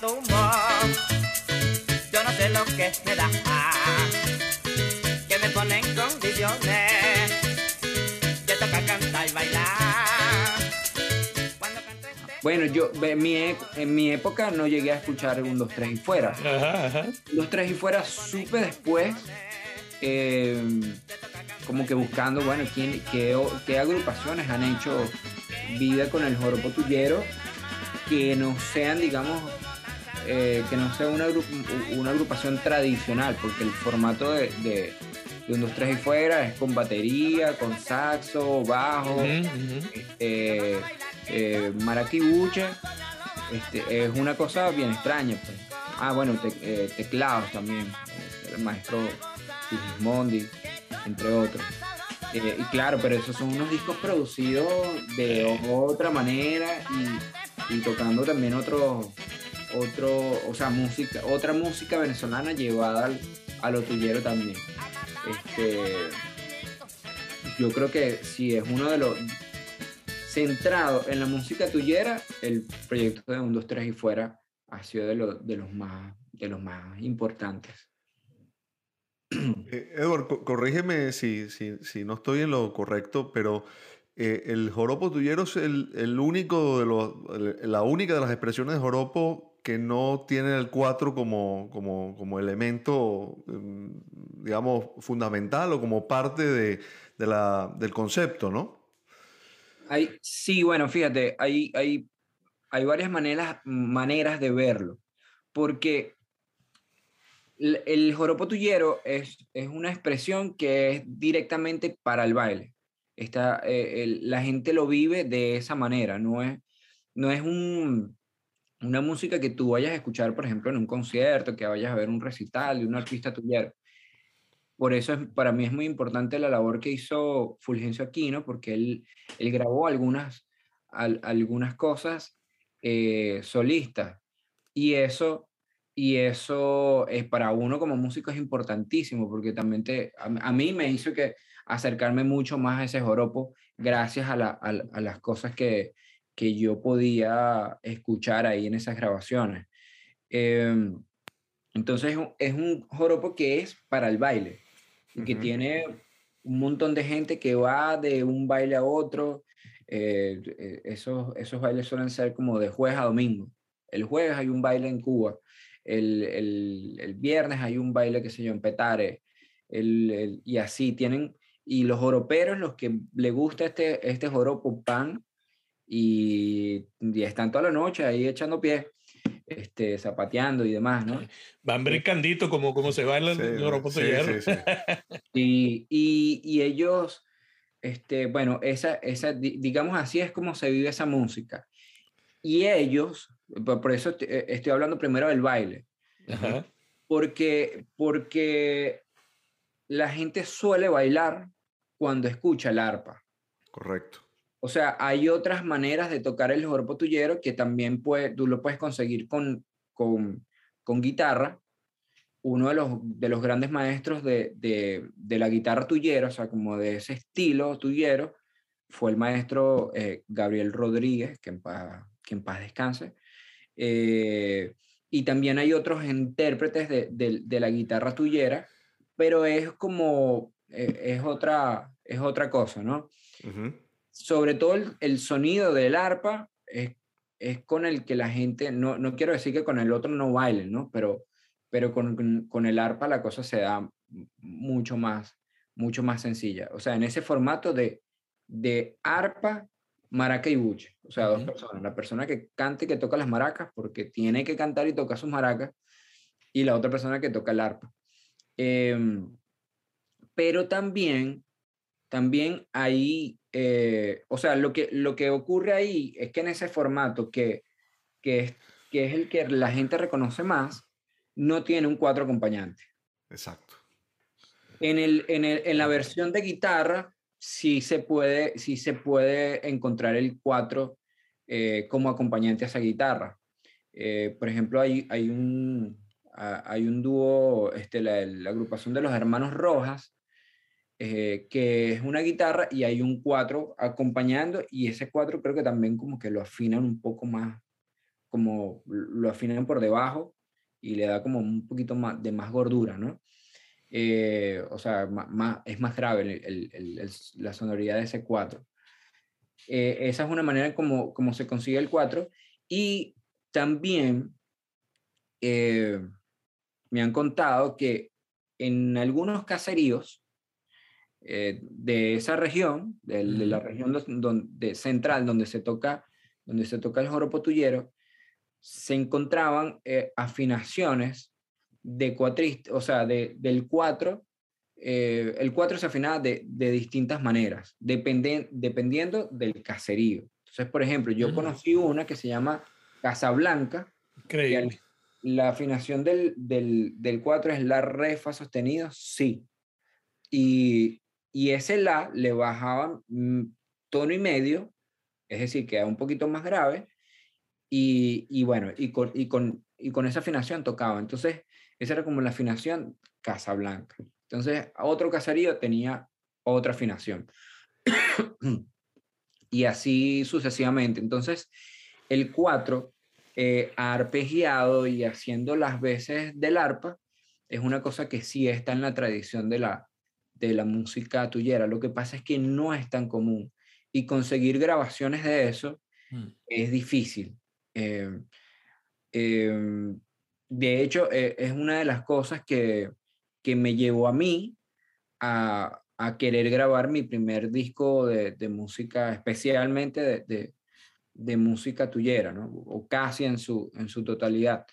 [0.00, 0.50] Tumbo.
[2.12, 3.28] Yo no sé lo que me da,
[5.28, 6.60] que me pone en condiciones
[8.46, 9.66] de tocar, cantar y bailar.
[11.58, 12.32] Cuando canto este...
[12.42, 15.92] Bueno, yo en mi, e, en mi época no llegué a escuchar un 2, 3
[15.92, 16.30] y fuera.
[16.30, 17.06] Ajá, ajá.
[17.32, 19.14] 2, 3 y fuera supe después.
[20.00, 20.62] Eh,
[21.66, 25.06] como que buscando, bueno, ¿quién, qué, qué agrupaciones han hecho
[25.78, 27.22] vida con el joropo tuyero
[28.08, 29.40] que no sean, digamos,
[30.26, 31.26] eh, que no sea una,
[31.96, 34.92] una, agrupación tradicional, porque el formato de, de,
[35.48, 39.22] un 2, 3 y fuera es con batería, con saxo, bajo,
[40.18, 40.80] eh,
[41.80, 42.66] maraquibuche,
[43.52, 45.36] este, es una cosa bien extraña.
[45.44, 45.56] Pues.
[45.98, 47.90] Ah, bueno, eh, teclados también,
[48.54, 48.98] el maestro
[49.68, 50.46] Sigismondi,
[51.04, 51.62] entre otros.
[52.32, 54.66] y claro, pero esos son unos discos producidos
[55.16, 56.68] de otra manera
[57.68, 59.08] y, y tocando también otros
[59.76, 63.20] otro, o sea, música, otra música venezolana llevada al,
[63.62, 64.56] a lo también.
[65.28, 65.78] Este,
[67.58, 69.16] yo creo que si es uno de los
[70.30, 75.06] centrado en la música tuyera, el proyecto de Un, Dos, Tres y Fuera ha sido
[75.06, 77.74] de, de, los, más, de los más importantes.
[79.30, 83.64] Eh, Edward, corrígeme si, si, si, no estoy en lo correcto, pero
[84.16, 87.14] eh, el joropo tuyero es el, el único de los,
[87.62, 92.38] la única de las expresiones de joropo que no tiene el 4 como, como, como,
[92.38, 94.00] elemento, em,
[94.42, 96.80] digamos, fundamental o como parte de,
[97.18, 98.80] de la, del concepto, ¿no?
[99.88, 102.08] Hay, sí, bueno, fíjate, hay, hay,
[102.70, 104.98] hay varias maneras, maneras de verlo,
[105.52, 106.14] porque
[107.58, 112.74] el, el joropo tuyero es, es una expresión que es directamente para el baile.
[113.16, 116.58] Está, eh, la gente lo vive de esa manera, no es,
[117.14, 118.16] no es un
[118.82, 121.96] una música que tú vayas a escuchar, por ejemplo, en un concierto, que vayas a
[121.96, 123.72] ver un recital de un artista tuyo.
[124.76, 128.74] Por eso es, para mí es muy importante la labor que hizo Fulgencio Aquino, porque
[128.74, 129.04] él,
[129.38, 130.48] grabó algunas,
[130.90, 132.38] algunas cosas
[132.80, 134.18] eh, solistas.
[134.72, 135.48] Y eso,
[135.94, 140.90] y eso es para uno como músico es importantísimo, porque también te, a, mí me
[140.90, 141.34] hizo que
[141.66, 144.36] acercarme mucho más a ese joropo gracias a
[145.00, 145.92] las cosas que,
[146.40, 149.66] que yo podía escuchar ahí en esas grabaciones.
[150.30, 150.98] Em,
[151.74, 154.60] entonces es un joropo que es para el baile
[155.14, 155.84] y que tiene
[156.42, 159.44] un montón de gente que va de un baile a otro.
[159.86, 163.50] Eh, eh, esos, esos bailes suelen ser como de jueves a domingo.
[163.88, 165.38] El jueves hay un baile en Cuba,
[165.84, 169.24] el, el, el viernes hay un baile, que se yo, en Petare,
[169.68, 171.36] el, y así tienen,
[171.66, 175.22] y los joroperos, los que le gusta este, este joropo pan,
[175.92, 178.86] y, están toda la noche ahí echando pies,
[179.44, 181.20] este, zapateando y demás, ¿no?
[181.62, 184.02] Van brincandito como, como se baila en Europa sí,
[184.40, 184.52] sí,
[185.34, 187.24] y, y, y, ellos,
[187.82, 191.66] este, bueno, esa, esa, digamos así es como se vive esa música.
[192.40, 193.28] Y ellos,
[193.64, 195.86] por, eso eh, estoy hablando primero del baile,
[197.08, 199.02] Porque, porque
[199.88, 201.48] la gente suele bailar
[201.98, 203.24] cuando escucha el arpa.
[203.72, 204.29] Correcto.
[204.60, 208.60] O sea, hay otras maneras de tocar el joropo tuyero que también puede, tú lo
[208.60, 210.44] puedes conseguir con, con,
[211.00, 211.58] guitarra.
[212.42, 216.76] Uno de los, de los grandes maestros de, de, la guitarra tuyera, o sea, como
[216.76, 218.34] de ese estilo tuyero,
[218.88, 223.14] fue el maestro eh, Gabriel Rodríguez, que en paz, que en paz descanse.
[223.76, 224.74] Eh,
[225.10, 228.66] y también hay otros intérpretes de, de, de, la guitarra tuyera,
[229.16, 233.10] pero es como, eh, es, otra, es otra cosa, ¿no?
[233.44, 233.70] Uh
[234.10, 236.96] sobre todo el, sonido del arpa es,
[237.38, 240.32] es, con el que la gente, no, no, quiero decir que con el otro no
[240.32, 240.90] bailen, ¿no?
[240.92, 241.24] Pero,
[241.70, 243.88] pero con, con, el arpa la cosa se da
[244.38, 245.36] mucho más,
[245.74, 246.68] mucho más sencilla.
[246.72, 248.02] O sea, en ese formato de,
[248.46, 249.66] de arpa,
[250.10, 250.96] maraca y buche.
[251.04, 251.82] O sea, dos personas.
[251.82, 255.16] La persona que cante y que toca las maracas, porque tiene que cantar y tocar
[255.16, 255.70] sus maracas,
[256.52, 257.92] y la otra persona que toca el arpa.
[258.56, 259.36] Em,
[260.34, 261.44] pero también,
[262.08, 266.68] también hay eh, o sea, lo que, lo que ocurre ahí es que en ese
[266.68, 267.64] formato que,
[268.22, 268.54] que, es,
[268.90, 270.84] que es el que la gente reconoce más,
[271.34, 272.82] no tiene un cuatro acompañante.
[273.28, 273.74] Exacto.
[274.80, 279.66] En, el, en, el, en la versión de guitarra sí se puede, sí se puede
[279.68, 280.98] encontrar el cuatro
[281.46, 283.38] eh, como acompañante a esa guitarra.
[283.92, 285.98] Eh, por ejemplo, hay, hay, un,
[286.32, 290.14] hay un dúo, este, la, la agrupación de los hermanos Rojas,
[291.02, 295.62] eh, que es una guitarra y hay un cuatro acompañando y ese cuatro creo que
[295.62, 297.58] también como que lo afinan un poco más,
[298.28, 300.34] como lo afinan por debajo
[300.78, 303.18] y le da como un poquito más de más gordura, ¿no?
[303.88, 306.38] Eh, o sea, más, es más grave
[307.36, 308.66] la sonoridad de ese cuatro.
[309.68, 312.28] Eh, esa es una manera como, como se consigue el cuatro
[312.68, 313.16] y
[313.50, 314.34] también
[315.40, 318.12] me han contado que
[318.58, 320.22] en algunos caseríos
[321.22, 326.06] eh, de esa región, de, la región donde, central donde se toca,
[326.46, 327.92] donde se toca el joropo tuyero,
[328.60, 331.32] se encontraban eh, afinaciones
[331.82, 334.24] de cuatrista, o sea, de, del cuatro,
[334.76, 340.22] eh, el cuatro se afinaba de, de distintas maneras, depende, dependiendo del caserío.
[340.50, 342.64] Entonces, por ejemplo, yo conocí una que se llama
[343.02, 343.92] Casablanca.
[344.16, 344.80] Increíble.
[345.22, 349.44] La afinación del, del, del cuatro es la, re, fa sostenido, sí.
[350.30, 351.02] Y,
[351.32, 353.42] y ese la le bajaban mm,
[353.90, 354.72] tono y medio,
[355.28, 356.88] es decir, queda un poquito más grave,
[357.70, 360.98] y, y bueno, y con, y, con, y con esa afinación tocaba.
[360.98, 361.42] Entonces,
[361.78, 363.96] esa era como la afinación Casablanca.
[364.28, 366.08] Entonces, otro caserío tenía
[366.42, 367.30] otra afinación.
[369.50, 371.00] y así sucesivamente.
[371.00, 371.50] Entonces,
[372.08, 372.92] el 4,
[373.36, 376.96] eh, arpegiado y haciendo las veces del arpa,
[377.48, 379.89] es una cosa que sí está en la tradición de la,
[380.40, 381.66] de la música tuyera.
[381.66, 383.52] Lo que pasa es que no es tan común
[383.92, 385.80] y conseguir grabaciones de eso
[386.10, 386.26] mm.
[386.46, 387.36] es difícil.
[387.74, 388.26] Em,
[389.12, 390.00] em,
[390.48, 392.90] de hecho, e, es una de las cosas que,
[393.42, 394.56] que me llevó a mí
[395.20, 400.54] a, a, querer grabar mi primer disco de, de música, especialmente de, de,
[401.14, 402.46] de, música tuyera, ¿no?
[402.46, 404.66] o casi en su, en su totalidad.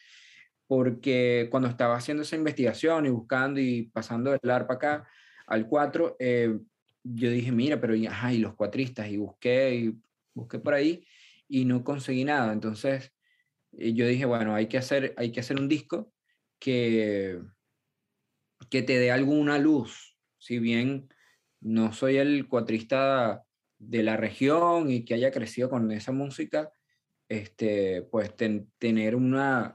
[0.68, 5.08] Porque cuando estaba haciendo esa investigación y buscando y pasando del arpa acá,
[5.48, 6.60] al 4, eh,
[7.04, 9.98] yo dije, mira, pero ajá, y los cuatristas, y busqué, y
[10.34, 11.06] busqué por ahí,
[11.48, 12.54] y no conseguí nada.
[12.54, 13.14] Entonces,
[13.78, 16.14] eh, yo dije, bueno, hay que hacer, hay que hacer un disco
[16.60, 17.42] que,
[18.70, 20.18] que te dé alguna luz.
[20.38, 21.10] Si bien
[21.62, 23.44] no soy el cuatrista
[23.80, 26.72] de la región y que haya crecido con esa música,
[27.30, 28.36] este, pues
[28.78, 29.74] tener una,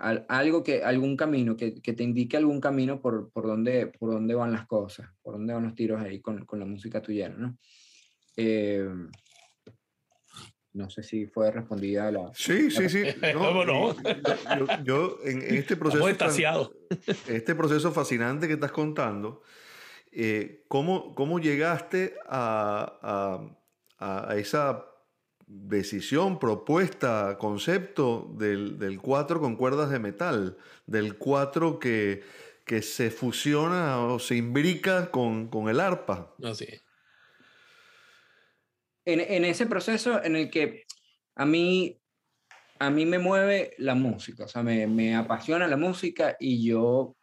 [0.00, 4.34] algo que, algún camino, que, que, te indique algún camino por, por, dónde, por dónde
[4.34, 7.58] van las cosas, por dónde van los tiros ahí con, con la música tuya, ¿no?
[8.36, 8.88] Eh,
[10.72, 12.30] no sé si fue respondida la...
[12.32, 13.02] Sí, sí, sí.
[13.34, 13.96] No, no.
[14.02, 16.72] Yo, yo, en, este proceso...
[17.28, 19.42] este proceso fascinante que estás contando,
[20.12, 23.50] eh, ¿cómo, ¿cómo, llegaste a,
[23.98, 24.89] a, a esa
[25.52, 32.22] decisión, propuesta, concepto del, del cuatro con cuerdas de metal, del cuatro que,
[32.64, 36.34] que se fusiona o se imbrica con, con el arpa.
[36.44, 36.68] Así.
[39.04, 40.84] En, en, ese proceso en el que
[41.34, 42.00] a mí,
[42.78, 47.16] a mí me mueve la música, o sea, me, me apasiona la música y yo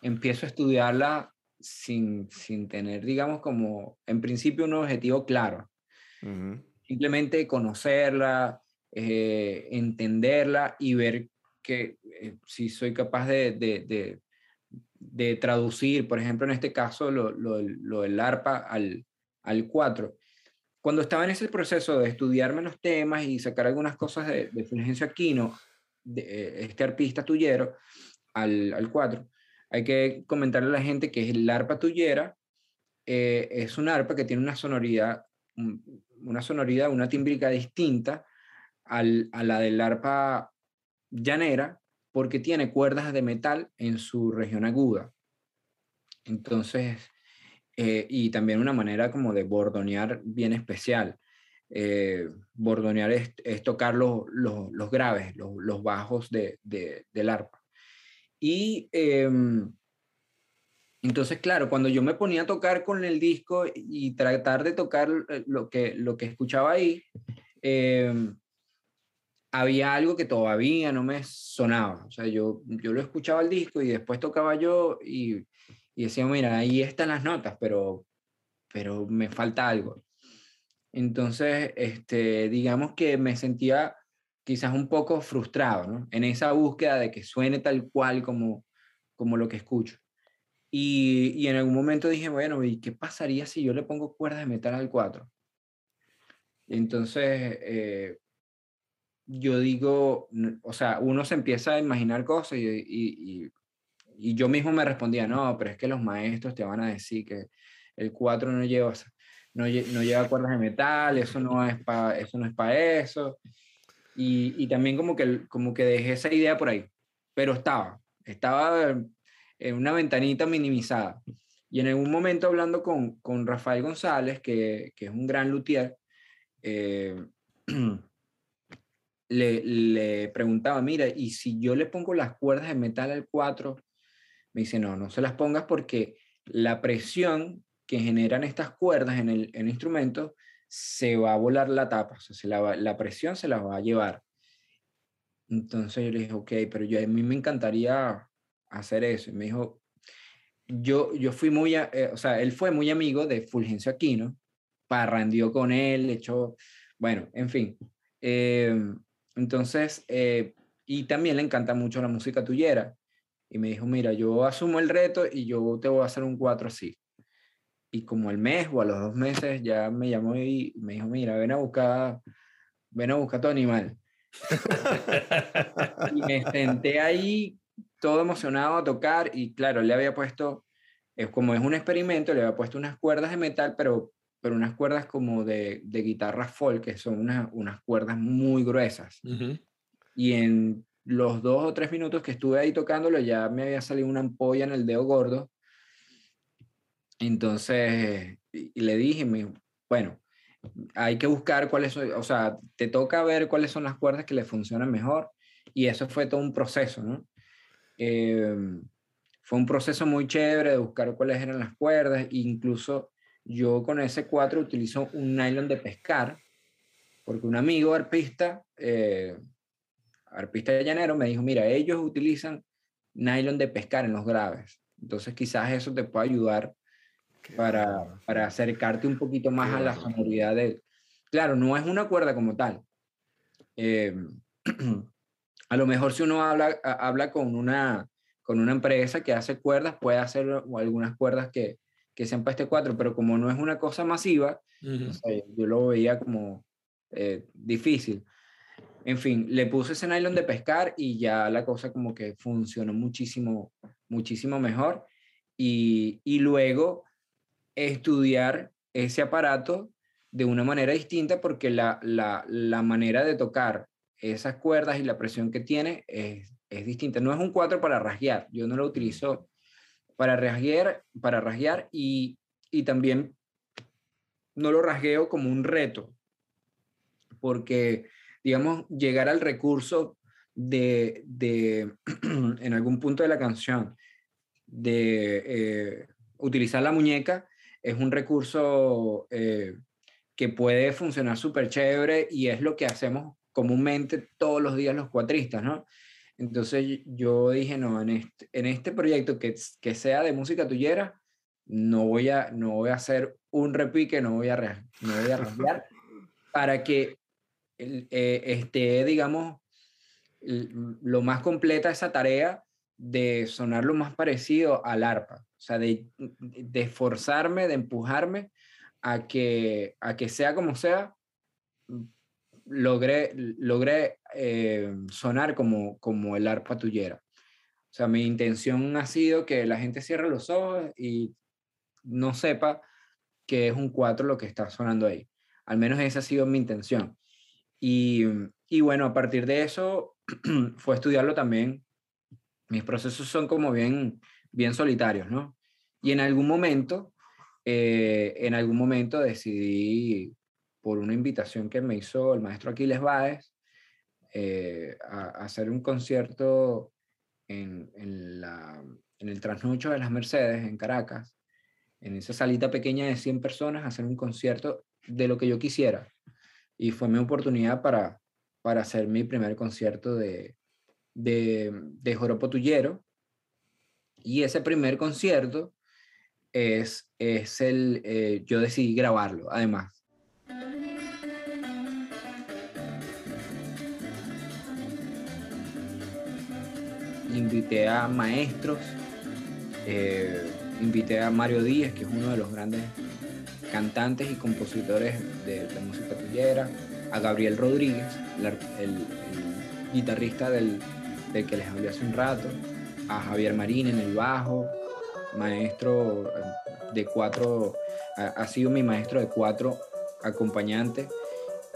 [0.00, 5.68] empiezo a estudiarla sin, sin tener, digamos, como en principio un objetivo claro.
[6.86, 8.60] Simplemente conocerla,
[8.92, 11.28] eh, entenderla y ver
[11.62, 14.20] que eh, si soy capaz de, de,
[14.98, 19.04] de, traducir, por ejemplo, en este caso, lo, lo, lo del arpa al,
[19.42, 20.16] al 4.
[20.80, 24.64] Cuando estaba en ese proceso de estudiarme los temas y sacar algunas cosas de, de
[24.64, 25.58] Fulgencio Aquino,
[26.04, 27.74] de, eh, este arpista tuyero,
[28.34, 29.28] al, al 4,
[29.70, 32.36] hay que comentarle a la gente que el arpa tuyera
[33.06, 35.24] eh, es un arpa que tiene una sonoridad,
[36.26, 38.26] una sonoridad, una tímbrica distinta
[38.84, 40.52] al, a la del arpa
[41.10, 41.80] llanera,
[42.12, 45.12] porque tiene cuerdas de metal en su región aguda.
[46.24, 46.98] Entonces,
[47.76, 51.18] eh, y también una manera como de bordonear bien especial.
[51.68, 57.62] Eh, bordonear es, tocar los, los, graves, los, los bajos de, de, del arpa.
[58.40, 59.72] Y em,
[61.06, 65.08] entonces, claro, cuando yo me ponía a tocar con el disco y tratar de tocar
[65.28, 67.02] eh, lo que, lo que escuchaba ahí,
[67.62, 68.36] em,
[69.52, 72.04] había algo que todavía no me sonaba.
[72.06, 75.46] O sea, yo, yo lo escuchaba el disco y después tocaba yo y,
[75.94, 78.04] y decía, mira, ahí están las notas, pero,
[78.72, 80.02] pero me falta algo.
[80.92, 83.94] Entonces, este, digamos que me sentía
[84.44, 86.08] quizás un poco frustrado, ¿no?
[86.10, 88.64] En esa búsqueda de que suene tal cual como,
[89.14, 89.98] como lo que escucho.
[90.78, 94.40] Y, y en algún momento dije, bueno, ¿y qué pasaría si yo le pongo cuerdas
[94.40, 95.26] de metal al 4?
[96.68, 98.18] Entonces, eh,
[99.24, 100.28] yo digo,
[100.60, 103.50] o sea, uno se empieza a imaginar cosas y, y,
[104.18, 107.24] y, yo mismo me respondía, no, pero es que los maestros te van a decir
[107.24, 107.46] que
[107.96, 108.92] el 4 no lleva,
[109.54, 112.36] no, no lleva cuerdas de metal, eso no es para eso.
[112.36, 113.38] No es para eso.
[114.14, 116.84] Y, también como que, como que dejé esa idea por ahí,
[117.32, 118.94] pero estaba, estaba
[119.58, 121.22] en una ventanita minimizada.
[121.70, 125.96] Y en algún momento hablando con, con Rafael González, que, que, es un gran luthier,
[126.62, 127.26] eh,
[129.28, 133.76] le, le, preguntaba, mira, ¿y si yo le pongo las cuerdas de metal al 4?
[134.52, 139.28] Me dice, no, no se las pongas porque la presión que generan estas cuerdas en
[139.28, 140.34] el, en el instrumento
[140.68, 143.80] se va a volar la tapa, o sea, la, la, presión se la va a
[143.80, 144.22] llevar.
[145.48, 148.28] Entonces yo le dije, ok, pero yo, a mí me encantaría
[148.70, 149.30] hacer eso.
[149.30, 149.80] Y me dijo,
[150.66, 154.36] yo, yo fui muy, eh, o sea, él fue muy amigo de Fulgencio Aquino,
[154.88, 156.56] parrandió con él, hecho,
[156.98, 157.78] bueno, en fin.
[158.20, 158.98] Em,
[159.34, 160.54] entonces, eh,
[160.86, 162.96] y también le encanta mucho la música tuyera.
[163.48, 166.36] Y me dijo, mira, yo asumo el reto y yo te voy a hacer un
[166.36, 166.98] cuatro así
[167.96, 171.06] y como al mes o a los dos meses ya me llamó y me dijo,
[171.06, 172.20] mira, ven a buscar,
[172.90, 173.96] ven a buscar tu animal.
[176.14, 177.58] y me senté ahí
[178.06, 180.64] todo emocionado a tocar y claro, le había puesto,
[181.16, 184.76] es como es un experimento, le había puesto unas cuerdas de metal, pero, pero unas
[184.76, 189.20] cuerdas como de, de guitarra folk, que son unas, unas cuerdas muy gruesas.
[190.14, 194.06] Y en los dos o tres minutos que estuve ahí tocándolo ya me había salido
[194.06, 195.50] una ampolla en el dedo gordo
[197.18, 199.52] entonces, y le dije, me,
[199.88, 200.20] bueno,
[200.94, 204.34] hay que buscar cuáles son, o sea, te toca ver cuáles son las cuerdas que
[204.34, 205.30] le funcionan mejor.
[205.72, 207.26] Y eso fue todo un proceso, ¿no?
[207.96, 208.82] Em,
[209.42, 212.26] fue un proceso muy chévere de buscar cuáles eran las cuerdas.
[212.30, 213.10] Incluso
[213.44, 216.38] yo con ese 4 utilizo un nylon de pescar,
[217.24, 219.38] porque un amigo arpista, eh,
[220.26, 222.64] arpista de llanero, me dijo, mira, ellos utilizan
[223.14, 224.80] nylon de pescar en los graves.
[225.00, 226.74] Entonces quizás eso te pueda ayudar
[227.56, 230.82] para, para, acercarte un poquito más a la sonoridad de...
[231.30, 232.82] Claro, no es una cuerda como tal.
[233.76, 234.14] Eh,
[235.68, 238.08] a lo mejor si uno habla, habla con, una,
[238.42, 241.78] con una empresa que hace cuerdas, puede hacer algunas cuerdas que,
[242.14, 246.18] que sean para este 4, pero como no es una cosa masiva, yo lo veía
[246.18, 246.64] como
[247.10, 248.24] eh, difícil.
[249.04, 252.92] En fin, le puse ese nylon de pescar y ya la cosa como que funcionó
[252.92, 253.72] muchísimo,
[254.08, 255.06] muchísimo mejor.
[255.56, 257.04] Y, y luego
[257.76, 259.90] estudiar ese aparato
[260.30, 263.86] de una manera distinta porque la, la, manera de tocar
[264.20, 267.20] esas cuerdas y la presión que tiene es, es, distinta.
[267.20, 269.48] No es un 4 para rasguear, yo no lo utilizo
[270.16, 272.38] para rasguear, para rasguear y,
[272.70, 273.36] y también
[274.54, 276.14] no lo rasgueo como un reto,
[277.40, 278.08] porque,
[278.42, 280.16] digamos, llegar al recurso
[280.54, 283.96] de, de en algún punto de la canción,
[284.66, 286.08] de eh,
[286.38, 287.46] utilizar la muñeca,
[287.82, 289.76] es un recurso eh,
[290.34, 295.08] que puede funcionar súper chévere y es lo que hacemos comúnmente todos los días los
[295.08, 295.86] cuatristas, ¿no?
[296.36, 301.18] Entonces yo dije, no, en este, en este proyecto que, que sea de música tuyera,
[301.64, 304.56] no voy a, no voy a hacer un repique, no voy a,
[305.00, 305.86] no voy a rasgar
[306.52, 307.16] para que
[307.78, 309.58] eh, esté, digamos,
[310.42, 312.62] lo más completa esa tarea
[312.98, 318.50] de sonar lo más parecido al arpa, o sea, de, de esforzarme, de empujarme
[319.00, 321.16] a que, a que sea como sea,
[322.66, 327.16] logré, logré eh, sonar como, como el arpa tuyera.
[327.16, 331.34] O sea, mi intención ha sido que la gente cierre los ojos y
[332.02, 332.82] no sepa
[333.46, 335.28] que es un 4 lo que está sonando ahí.
[335.64, 337.16] Al menos esa ha sido mi intención.
[337.80, 338.24] Y,
[338.68, 340.16] y bueno, a partir de eso
[340.76, 341.84] fue estudiarlo también.
[342.68, 345.56] Mis procesos son como bien, bien solitarios, ¿no?
[346.02, 347.12] Y en algún momento,
[347.64, 350.36] eh, en algún momento decidí
[350.86, 353.52] por una invitación que me hizo el maestro Aquiles Báez
[354.32, 356.92] eh, a, hacer un concierto
[357.48, 358.80] en, en, la,
[359.18, 361.36] en el Trasnocho de las Mercedes, en Caracas,
[362.00, 366.06] en esa salita pequeña de 100 personas, hacer un concierto de lo que yo quisiera.
[366.78, 368.20] Y fue mi oportunidad para,
[368.62, 370.54] para hacer mi primer concierto de,
[371.14, 373.02] de, de Joropo Tullero.
[374.18, 375.74] Y ese primer concierto
[376.52, 379.95] es, es el, eh, yo decidí grabarlo, además.
[387.34, 388.78] Invité a maestros,
[389.86, 390.42] eh,
[390.80, 392.82] invité a Mario Díaz, que es uno de los grandes
[393.72, 395.14] cantantes y compositores
[395.44, 396.68] de la música tullera,
[397.12, 398.06] a Gabriel Rodríguez,
[398.80, 399.06] el,
[399.92, 400.80] guitarrista del,
[401.32, 402.48] que les hablé hace un rato,
[403.08, 404.66] a Javier Marín en el bajo,
[405.36, 406.30] maestro
[406.92, 407.74] de cuatro,
[408.16, 409.78] ha, sido mi maestro de cuatro
[410.22, 411.08] acompañantes.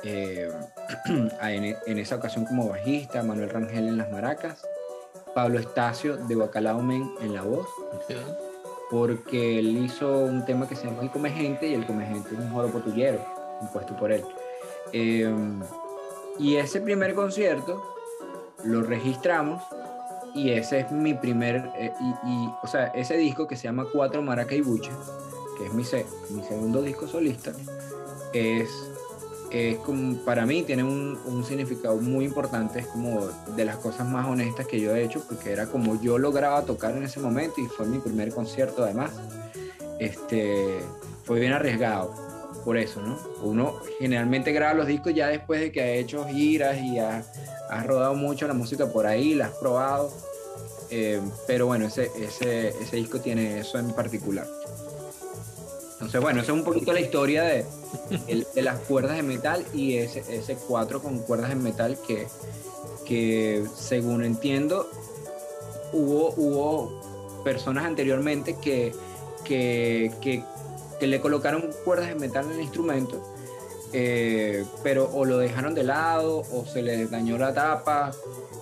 [0.03, 0.51] Eh,
[1.43, 4.63] en, en, esa ocasión como bajista, Manuel Rangel en las maracas
[5.35, 7.67] Pablo Estacio de Bacalao Men en la voz.
[8.91, 12.31] Porque él hizo un tema que se llama El Come Gente y El Come Gente
[12.33, 13.25] es un joro potullero,
[13.63, 14.25] impuesto por él.
[14.93, 15.61] Em,
[16.39, 17.83] y ese primer concierto
[18.65, 19.63] lo registramos
[20.35, 21.93] y ese es mi primer, eh,
[22.27, 24.91] y, o sea, ese disco que se llama Cuatro Maraca y Buche,
[25.57, 25.85] que es mi,
[26.31, 27.53] mi segundo disco solista,
[28.33, 28.90] es
[29.51, 34.07] es como, para mí tiene un, un, significado muy importante, es como de las cosas
[34.07, 37.61] más honestas que yo he hecho, porque era como yo lograba tocar en ese momento
[37.61, 39.11] y fue mi primer concierto además.
[39.99, 40.79] Este,
[41.25, 42.15] fue bien arriesgado,
[42.65, 43.19] por eso, ¿no?
[43.43, 47.25] Uno generalmente graba los discos ya después de que ha hecho giras y ha,
[47.69, 50.13] has rodado mucho la música por ahí, la has probado,
[50.91, 54.47] eh, pero bueno, ese, ese, ese disco tiene eso en particular.
[56.01, 57.67] Entonces, bueno, esa es un poquito la historia de,
[58.55, 62.27] de las cuerdas de metal y ese, ese cuatro con cuerdas de metal que,
[63.05, 64.91] que según entiendo,
[65.93, 68.95] hubo, hubo personas anteriormente que,
[69.45, 70.43] que, que,
[70.99, 73.23] que le colocaron cuerdas de metal en el instrumento,
[73.93, 78.11] eh, pero o lo dejaron de lado o se le dañó la tapa.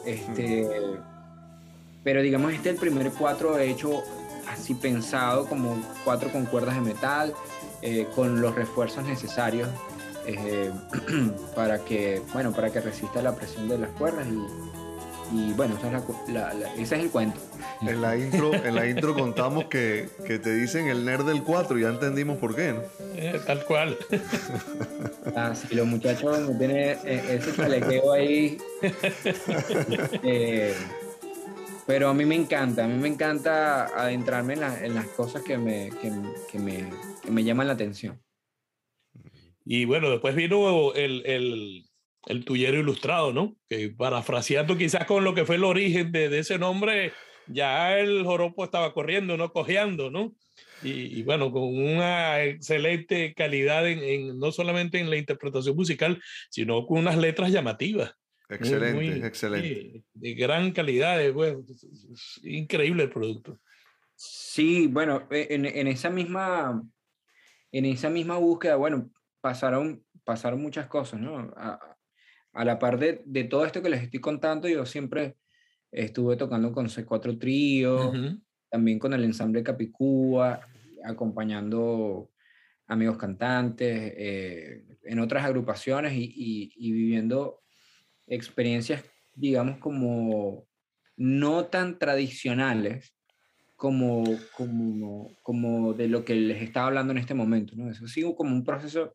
[0.05, 0.68] Este,
[2.03, 4.03] pero digamos, este es el primer cuatro hecho
[4.51, 7.34] así pensado como cuatro con cuerdas de metal,
[7.82, 9.68] eh, con los refuerzos necesarios
[10.26, 10.70] eh,
[11.55, 14.26] para que bueno para que resista la presión de las cuerdas
[15.32, 15.76] y, bueno
[16.76, 17.38] ese es el cuento
[17.82, 21.78] en la intro en la intro contamos que, que, te dicen el nerd del 4
[21.78, 22.80] ya entendimos por qué ¿no?
[23.14, 23.96] Eh, tal cual
[25.36, 28.59] ah, los muchachos no tienen ese chalequeo ahí
[31.89, 35.89] pero a mí me encanta, a mí me encanta adentrarme en, las cosas que me,
[36.03, 36.11] que,
[36.61, 36.91] me,
[37.22, 38.22] que me, llaman la atención.
[39.64, 41.86] Y bueno, después vino el, el,
[42.26, 43.57] el tuyero ilustrado, ¿no?
[43.70, 47.12] Que parafraseando quizás con lo que fue el origen de, ese nombre,
[47.47, 50.34] ya el joropo estaba corriendo, no cojeando, ¿no?
[50.82, 56.20] Y, y, bueno, con una excelente calidad en, no solamente en la interpretación musical,
[56.51, 58.17] sino con unas letras llamativas.
[58.49, 60.05] Excelente, excelente.
[60.14, 61.64] de gran calidad, es, bueno,
[62.42, 63.59] increíble el producto.
[64.14, 66.82] Sí, bueno, e, en, en, esa misma,
[67.70, 71.38] en esa misma búsqueda, bueno, pasaron, pasaron muchas cosas, ¿no?
[71.57, 71.78] A,
[72.53, 75.36] a la par de, de, todo esto que les estoy contando, yo siempre
[75.92, 78.12] estuve tocando con C4 Trío,
[78.70, 80.61] también con el ensamble Capicúa,
[81.05, 82.30] acompañando
[82.86, 87.62] amigos cantantes, eh, en otras agrupaciones y, y, y viviendo
[88.28, 89.04] experiencias,
[89.34, 90.66] digamos, como
[91.16, 93.14] no tan tradicionales
[93.76, 94.24] como,
[94.56, 97.74] como, como de lo que les estaba hablando en este momento.
[97.76, 97.90] ¿no?
[97.90, 99.12] Eso sigo como un proceso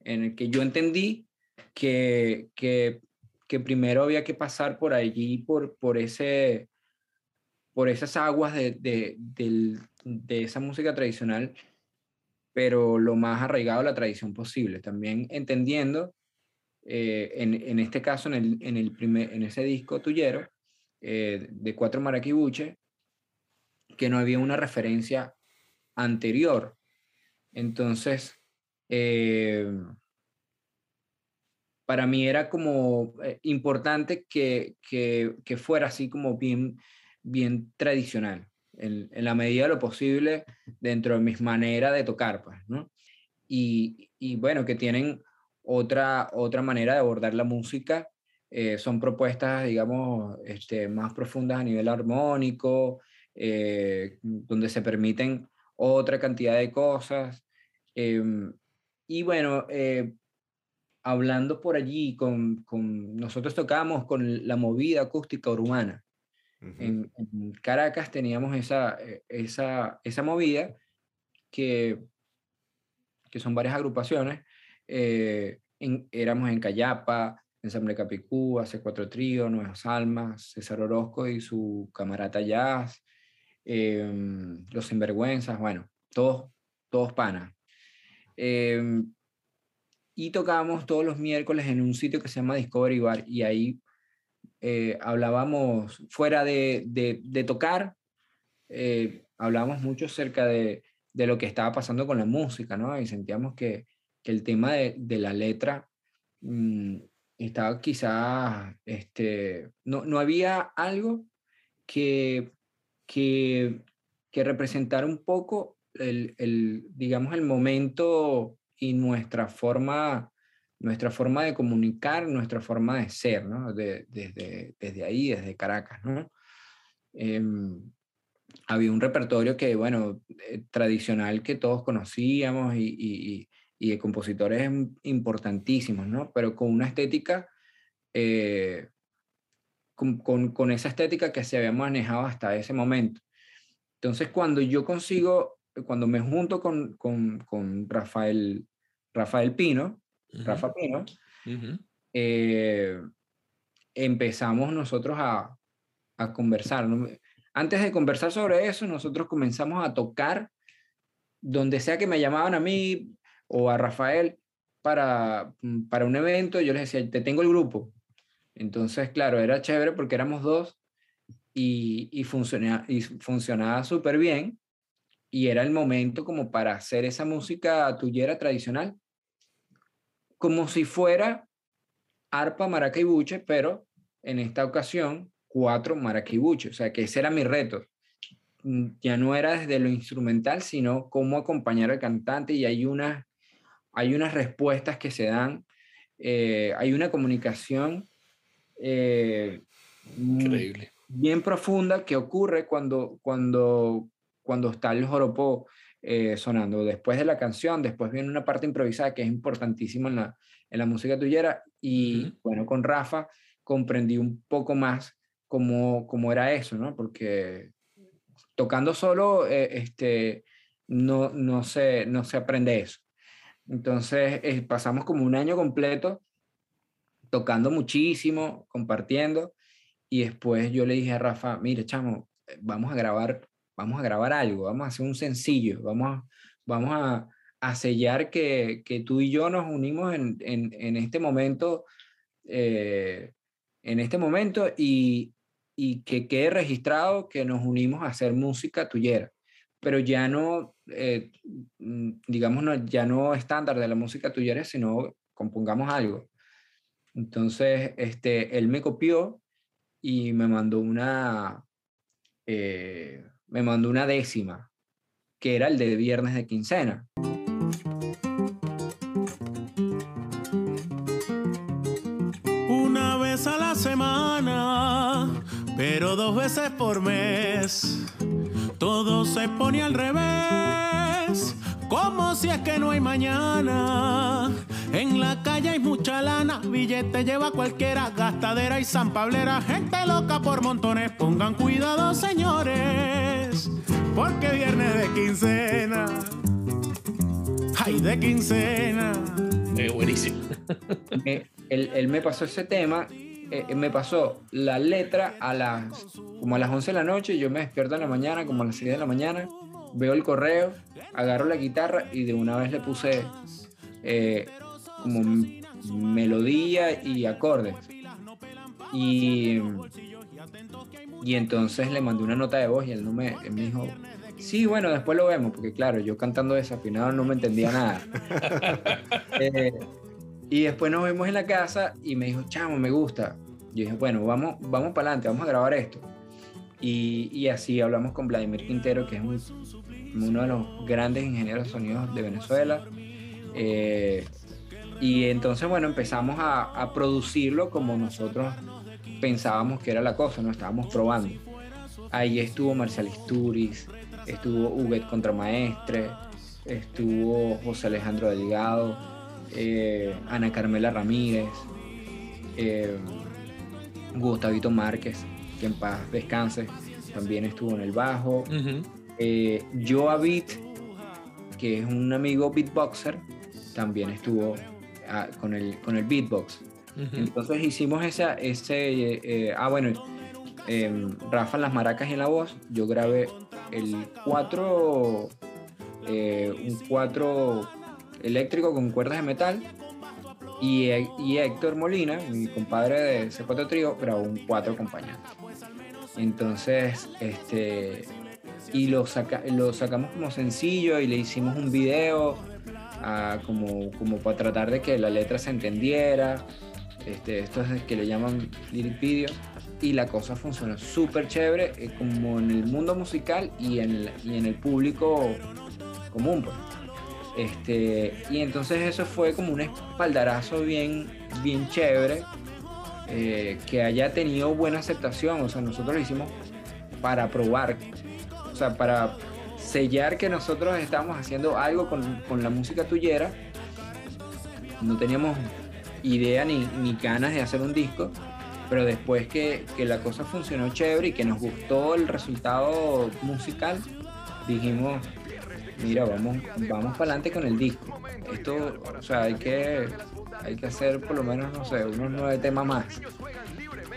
[0.00, 1.26] en el que yo entendí
[1.72, 3.00] que, que,
[3.48, 6.68] que primero había que pasar por allí, por, por ese
[7.74, 9.16] por esas aguas de, de,
[10.04, 11.54] de, esa música tradicional,
[12.52, 14.80] pero lo más arraigado a la tradición posible.
[14.80, 16.14] También entendiendo,
[16.84, 20.48] eh, en, en, este caso, en, el, en, el primer, en ese disco tuyero,
[21.00, 22.78] eh, de Cuatro Maraquibuche,
[23.96, 25.34] que no había una referencia
[25.94, 26.76] anterior.
[27.52, 28.34] Entonces,
[28.88, 29.70] eh,
[31.86, 36.78] para mí era como importante que, que, que, fuera así como bien
[37.22, 40.44] bien tradicional, en, la medida de lo posible
[40.80, 42.90] dentro de mis maneras de tocar, pues, ¿no?
[43.48, 45.22] Y, y, bueno, que tienen
[45.62, 48.08] otra, otra manera de abordar la música,
[48.50, 53.00] eh, son propuestas, digamos, este, más profundas a nivel armónico,
[53.34, 57.44] eh, donde se permiten otra cantidad de cosas.
[57.94, 58.52] Em,
[59.06, 60.14] y bueno, eh,
[61.02, 66.04] hablando por allí, con, con, nosotros tocamos con la movida acústica urbana
[66.62, 70.76] en, Caracas teníamos esa, eh, esa, esa movida
[71.50, 71.98] que,
[73.30, 74.44] que son varias agrupaciones.
[74.94, 75.58] Eh,
[76.10, 82.42] éramos en Cayapa, Ensamble Capicú, Hace Cuatro Trío, Nuevas Almas, César Orozco y su camarata
[82.42, 83.02] Jazz,
[83.64, 86.50] em, Los Sinvergüenzas, bueno, todos,
[86.90, 87.54] todos panas.
[88.36, 89.14] Em,
[90.14, 93.80] y tocábamos todos los miércoles en un sitio que se llama Discovery Bar y ahí
[94.60, 97.94] eh, hablábamos fuera de, de, tocar,
[98.68, 100.84] eh, hablábamos mucho acerca de,
[101.14, 103.00] de, lo que estaba pasando con la música, ¿no?
[103.00, 103.86] Y sentíamos que,
[104.22, 105.88] que el tema de, la letra
[106.40, 106.96] mm,
[107.38, 111.26] estaba quizás, este, no, no había algo
[111.86, 112.52] que,
[113.06, 113.82] que,
[114.30, 120.32] que representara un poco el, el, digamos, el momento y nuestra forma
[120.82, 123.72] nuestra forma de comunicar, nuestra forma de ser, ¿no?
[123.72, 126.28] desde, desde ahí, desde Caracas, ¿no?
[127.12, 127.80] Em,
[128.66, 133.48] había un repertorio que, bueno, eh, tradicional que todos conocíamos y, y,
[133.82, 134.70] y, de compositores
[135.02, 136.30] importantísimos, ¿no?
[136.32, 137.48] Pero con una estética,
[138.14, 138.90] eh,
[139.96, 143.20] con, con, con, esa estética que se había manejado hasta ese momento.
[144.00, 148.66] Entonces, cuando yo consigo, cuando me junto con, con, con Rafael,
[149.12, 150.00] Rafael Pino,
[150.32, 151.04] Rafa Pino,
[152.12, 153.00] eh,
[153.94, 155.58] empezamos nosotros a,
[156.18, 156.86] a conversar.
[157.52, 160.52] Antes de conversar sobre eso, nosotros comenzamos a tocar
[161.40, 163.16] donde sea que me llamaban a mí
[163.52, 164.38] o a Rafael
[164.82, 167.92] para, mm, para un evento, yo les decía, te tengo el grupo.
[168.54, 170.78] Entonces, claro, era chévere porque éramos dos
[171.54, 174.58] y, y, y funcionaba súper bien.
[175.30, 178.96] Y era el momento como para hacer esa música tuyera tradicional
[180.42, 181.48] como si fuera
[182.32, 183.86] arpa, maraca y buche, pero
[184.24, 186.70] en esta ocasión cuatro maraca y buche.
[186.70, 187.86] O sea, que ese era mi reto.
[188.64, 193.28] Mm, ya no era desde lo instrumental, sino cómo acompañar al cantante y hay, una,
[193.92, 195.64] hay unas respuestas que se dan,
[196.18, 198.08] eh, hay una comunicación
[198.80, 199.62] eh,
[200.16, 200.92] Increíble.
[201.08, 204.08] bien profunda que ocurre cuando, cuando,
[204.42, 205.66] cuando está el joropo
[206.00, 206.84] eh, sonando.
[206.84, 210.36] Después de la canción, después viene una parte improvisada que es importantísima en la,
[210.70, 211.62] en la música tuyera.
[211.80, 213.28] Y bueno, con Rafa
[213.62, 215.16] comprendí un poco más
[215.48, 216.96] cómo, cómo era eso, ¿no?
[216.96, 217.70] Porque
[218.54, 220.44] tocando solo, este,
[220.88, 223.00] no, no, se, no se aprende eso.
[223.68, 226.22] Entonces eh, pasamos como un año completo
[227.30, 229.54] tocando muchísimo, compartiendo.
[230.10, 232.28] Y después yo le dije a Rafa, mire, chamo,
[232.60, 236.24] vamos a grabar vamos a grabar algo, vamos a hacer un sencillo, vamos a,
[236.66, 237.26] vamos
[237.60, 241.84] a sellar que, que, tú y yo nos unimos en, en, en este momento,
[242.44, 243.32] eh,
[243.82, 245.32] en este momento y,
[245.76, 249.30] y, que quede registrado que nos unimos a hacer música tuyera,
[249.82, 251.32] pero ya no, eh,
[251.80, 256.30] mm, ya no estándar de la música tuyera, sino compongamos algo.
[257.14, 259.42] Entonces, este, él me copió
[260.00, 261.64] y me mandó una,
[262.46, 264.70] eh, me mandó una décima,
[265.40, 267.08] que era el de viernes de quincena.
[272.68, 275.42] Una vez a la semana,
[275.76, 278.06] pero dos veces por mes,
[278.82, 281.54] todo se pone al revés,
[281.88, 284.50] como si es que no hay mañana.
[284.92, 290.62] En la calle hay mucha lana, billete lleva cualquiera, gastadera y zampablera, gente loca por
[290.62, 291.12] montones.
[291.12, 293.70] Pongan cuidado, señores,
[294.16, 296.06] porque viernes de quincena.
[297.84, 299.12] Ay, de quincena.
[299.76, 300.38] Eh, buenísimo.
[301.70, 303.06] él, me pasó ese tema
[303.52, 306.06] eh, me pasó la letra a las,
[306.40, 308.66] como a las 11 de la noche, yo me despierto en la mañana, como a
[308.66, 309.46] las 6 de la mañana,
[309.92, 310.72] veo el correo,
[311.12, 313.26] agarro la guitarra y de una vez le puse
[314.02, 314.46] eh,
[315.02, 315.44] como
[315.92, 317.74] melodía y acordes.
[318.90, 319.60] Y,
[321.22, 323.86] y entonces le mandé una nota de voz y él, no me, me dijo,
[324.38, 328.00] sí, bueno, después lo vemos, porque claro, yo cantando desafinado no me entendía nada.
[329.40, 329.72] Eh,
[330.52, 333.36] y después nos vemos en la casa y me dijo, chamo, me gusta.
[333.72, 335.98] Yo dije, bueno, vamos, vamos para adelante, vamos a grabar esto.
[336.78, 339.22] Y, y, así hablamos con Vladimir Quintero, que es
[340.14, 342.84] uno de los grandes ingenieros de sonidos de Venezuela.
[343.54, 344.26] Eh,
[345.00, 348.52] y entonces, bueno, empezamos a, producirlo como nosotros
[349.22, 351.30] pensábamos que era la cosa, no estábamos probando.
[352.10, 353.88] Ahí estuvo Marcial Isturiz,
[354.26, 356.10] estuvo Huguet Contramaestre,
[356.66, 359.11] estuvo José Alejandro Delgado,
[359.54, 361.48] eh, Ana Carmela Ramírez,
[362.56, 362.96] eh,
[364.14, 365.24] Gustavito Márquez,
[365.60, 366.66] que en paz descanse,
[367.14, 368.44] también estuvo en el bajo.
[369.18, 370.52] Eh, Joa Beat,
[371.58, 373.18] que es un amigo beatboxer,
[373.74, 374.54] también estuvo
[375.08, 376.60] ah, con, el, con el beatbox.
[377.12, 380.02] Entonces hicimos esa, ese, ah bueno,
[380.66, 383.28] em, Rafa en las maracas y en la voz, yo grabé
[383.70, 385.28] el 4,
[386.08, 387.81] un 4
[388.22, 389.62] eléctrico con cuerdas de metal.
[390.60, 395.28] Y, y Héctor Molina, mi compadre de C4 Trío, grabó un cuatro acompañante.
[396.16, 398.04] Entonces, este,
[398.72, 402.36] y lo, saca, lo sacamos como sencillo y le hicimos un video
[403.02, 406.46] ah, como, como para tratar de que la letra se entendiera.
[407.06, 409.30] Este, esto es que le llaman lyric video.
[409.80, 414.10] Y la cosa funcionó súper chévere, eh, como en el mundo musical y en el,
[414.22, 415.34] y en el público
[416.12, 416.42] común.
[416.44, 416.54] Pues.
[417.36, 421.08] Este, y entonces eso fue como un espaldarazo bien,
[421.42, 422.24] bien chévere,
[423.08, 425.40] eh, que haya tenido buena aceptación.
[425.40, 426.30] O sea, nosotros lo hicimos
[427.00, 427.76] para probar,
[428.52, 429.16] o sea, para
[429.56, 433.30] sellar que nosotros estamos haciendo algo con, con la música tuyera.
[434.82, 435.36] No teníamos
[436.02, 438.10] idea ni, ni, ganas de hacer un disco,
[438.68, 443.78] pero después que, que la cosa funcionó chévere y que nos gustó el resultado musical,
[444.48, 445.00] dijimos,
[445.82, 448.00] mira, vamos, vamos para adelante con el disco.
[448.32, 449.88] Esto, o sea, hay que,
[450.42, 453.00] hay que hacer por lo menos, no sé, unos nueve temas más.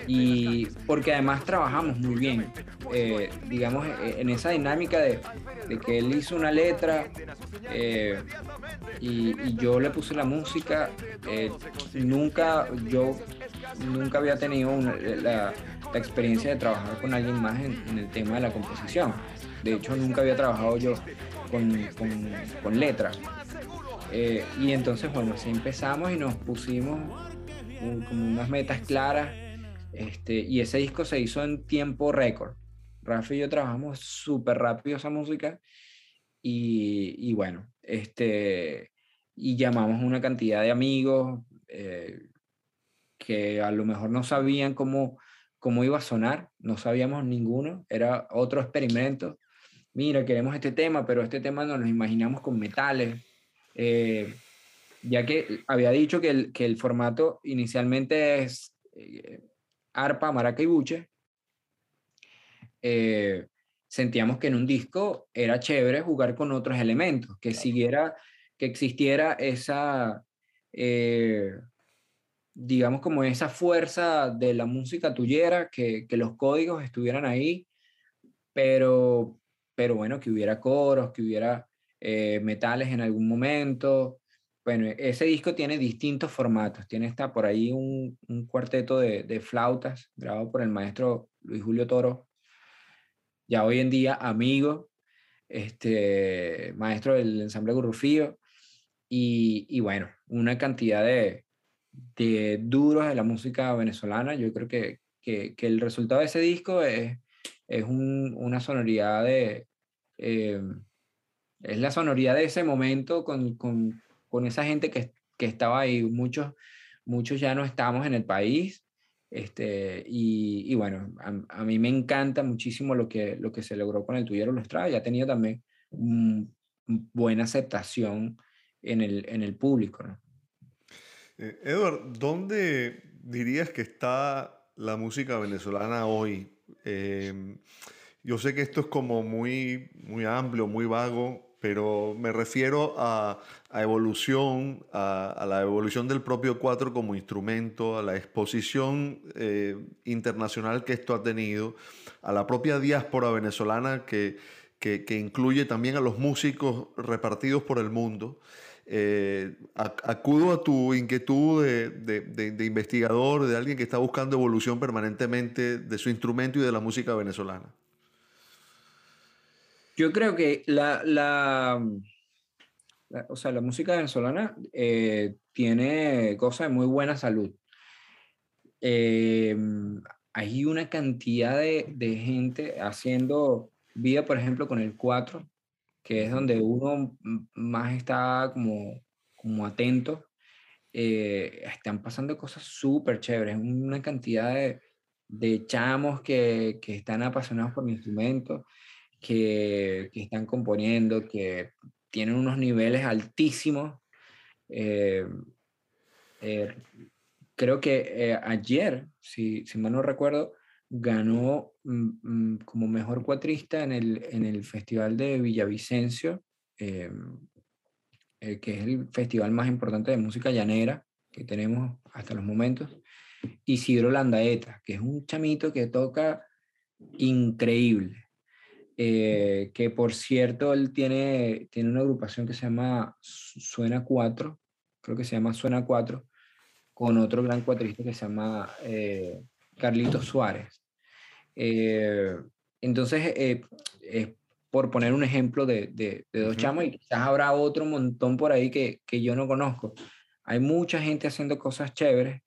[0.07, 2.51] Y porque además trabajamos muy bien,
[2.93, 5.19] eh, digamos, eh, en esa dinámica de,
[5.83, 7.07] que él hizo una letra
[7.71, 8.21] eh,
[8.99, 10.89] y, yo le puse la música.
[11.93, 13.17] nunca, yo
[13.89, 14.71] nunca había tenido
[15.21, 15.53] la,
[15.93, 19.13] experiencia de trabajar con alguien más en el tema de la composición.
[19.65, 20.93] De hecho, nunca había trabajado yo
[21.49, 21.71] con,
[22.63, 23.19] con, letras.
[24.11, 26.99] Eh, y entonces, bueno, así empezamos y nos pusimos
[27.79, 29.33] como unas metas claras.
[29.93, 32.55] Este, y ese disco se hizo en tiempo récord.
[33.01, 35.59] Rafa y yo trabajamos súper rápido esa música.
[36.41, 38.91] Y, y, bueno, este,
[39.35, 42.29] y llamamos una cantidad de amigos eh,
[43.17, 45.17] que a lo mejor no sabían cómo,
[45.59, 49.39] cómo iba a sonar, no sabíamos ninguno, era otro experimento
[49.95, 53.19] mira, queremos este tema, pero este tema nos lo imaginamos con metales.
[53.73, 54.35] Eh,
[55.01, 59.41] ya que había dicho que el, que el formato inicialmente es eh,
[59.93, 61.09] arpa, maraca y buche,
[62.81, 63.47] eh,
[63.87, 68.15] sentíamos que en un disco era chévere jugar con otros elementos, que siguiera,
[68.57, 70.23] que existiera esa,
[72.53, 77.65] digamos como esa fuerza de la música tuyera, que, que los códigos estuvieran ahí,
[78.53, 79.39] pero
[79.75, 81.67] pero bueno, que hubiera coros, que hubiera
[81.99, 84.19] eh, metales en algún momento.
[84.63, 86.87] Bueno, ese disco tiene distintos formatos.
[86.87, 88.17] Tiene está por ahí un,
[88.47, 92.27] cuarteto de, de, flautas grabado por el maestro Luis Julio Toro,
[93.47, 94.89] ya hoy en día amigo,
[95.49, 98.39] este, maestro del ensamble Gurrufío.
[99.07, 101.45] Y, y bueno, una cantidad de,
[102.15, 104.35] de duros de la música venezolana.
[104.35, 107.17] Yo creo que, que, que el resultado de ese disco es,
[107.67, 109.67] es un, una sonoridad de...
[110.17, 110.61] Eh,
[111.63, 116.03] es la sonoridad de ese momento con, con, con esa gente que, que, estaba ahí.
[116.03, 116.53] Muchos,
[117.05, 118.83] muchos ya no estamos en el país.
[119.31, 123.75] Este, y, y bueno, a, a, mí me encanta muchísimo lo que, lo que se
[123.75, 124.89] logró con el Tuyero Lustrada.
[124.89, 125.63] Ya tenía también
[127.13, 128.37] buena aceptación
[128.81, 130.03] en el, en el público.
[130.03, 130.19] ¿no?
[131.37, 136.54] Eh, Edward, ¿dónde dirías que está la música venezolana hoy?
[136.85, 137.57] Eh,
[138.23, 143.39] yo sé que esto es como muy, muy amplio, muy vago, pero me refiero a,
[143.73, 149.75] evolución, a, la evolución del propio cuatro como instrumento, a la exposición eh,
[150.05, 151.75] internacional que esto ha tenido,
[152.21, 154.37] a la propia diáspora venezolana que,
[154.79, 158.39] que, incluye también a los músicos repartidos por el mundo.
[158.87, 165.79] Eh, acudo a tu inquietud de, de, investigador, de alguien que está buscando evolución permanentemente
[165.79, 167.73] de su instrumento y de la música venezolana.
[169.97, 171.83] Yo creo que la, la,
[173.27, 177.49] o sea, la música venezolana eh, tiene cosas de muy buena salud.
[178.81, 179.57] Eh,
[180.33, 185.49] hay una cantidad de, de, gente haciendo vida, por ejemplo, con el 4,
[186.05, 187.17] que es donde uno
[187.55, 189.03] más está como,
[189.35, 190.25] como atento.
[190.93, 194.79] Eh, están pasando cosas súper chéveres, una cantidad de,
[195.27, 198.65] de chamos que, que, están apasionados por mi instrumento
[199.25, 201.71] que, están componiendo, que
[202.09, 203.99] tienen unos niveles altísimos.
[204.69, 205.25] Eh,
[206.41, 206.75] eh,
[207.55, 210.53] creo que eh, ayer, si, si, mal no recuerdo,
[210.89, 216.43] ganó mm, mm, como mejor cuatrista en el, en el Festival de Villavicencio,
[216.77, 217.09] que
[218.39, 222.95] es el festival más importante de música llanera que tenemos hasta los momentos.
[223.65, 226.45] Isidro Landaeta, que es un chamito que toca
[227.17, 228.25] increíble.
[228.97, 234.57] Eh, que por cierto él tiene, tiene una agrupación que se llama Suena 4,
[235.01, 236.25] creo que se llama Suena 4,
[236.93, 239.43] con otro gran cuatrista que se llama eh,
[239.77, 240.81] Carlitos Suárez.
[241.55, 242.35] Eh,
[242.81, 243.33] entonces,
[244.01, 244.29] es
[244.69, 248.69] por poner un ejemplo de, de, dos chamos, y quizás habrá otro montón por ahí
[248.69, 249.93] que, que yo no conozco.
[250.43, 252.41] Hay mucha gente haciendo cosas chéveres.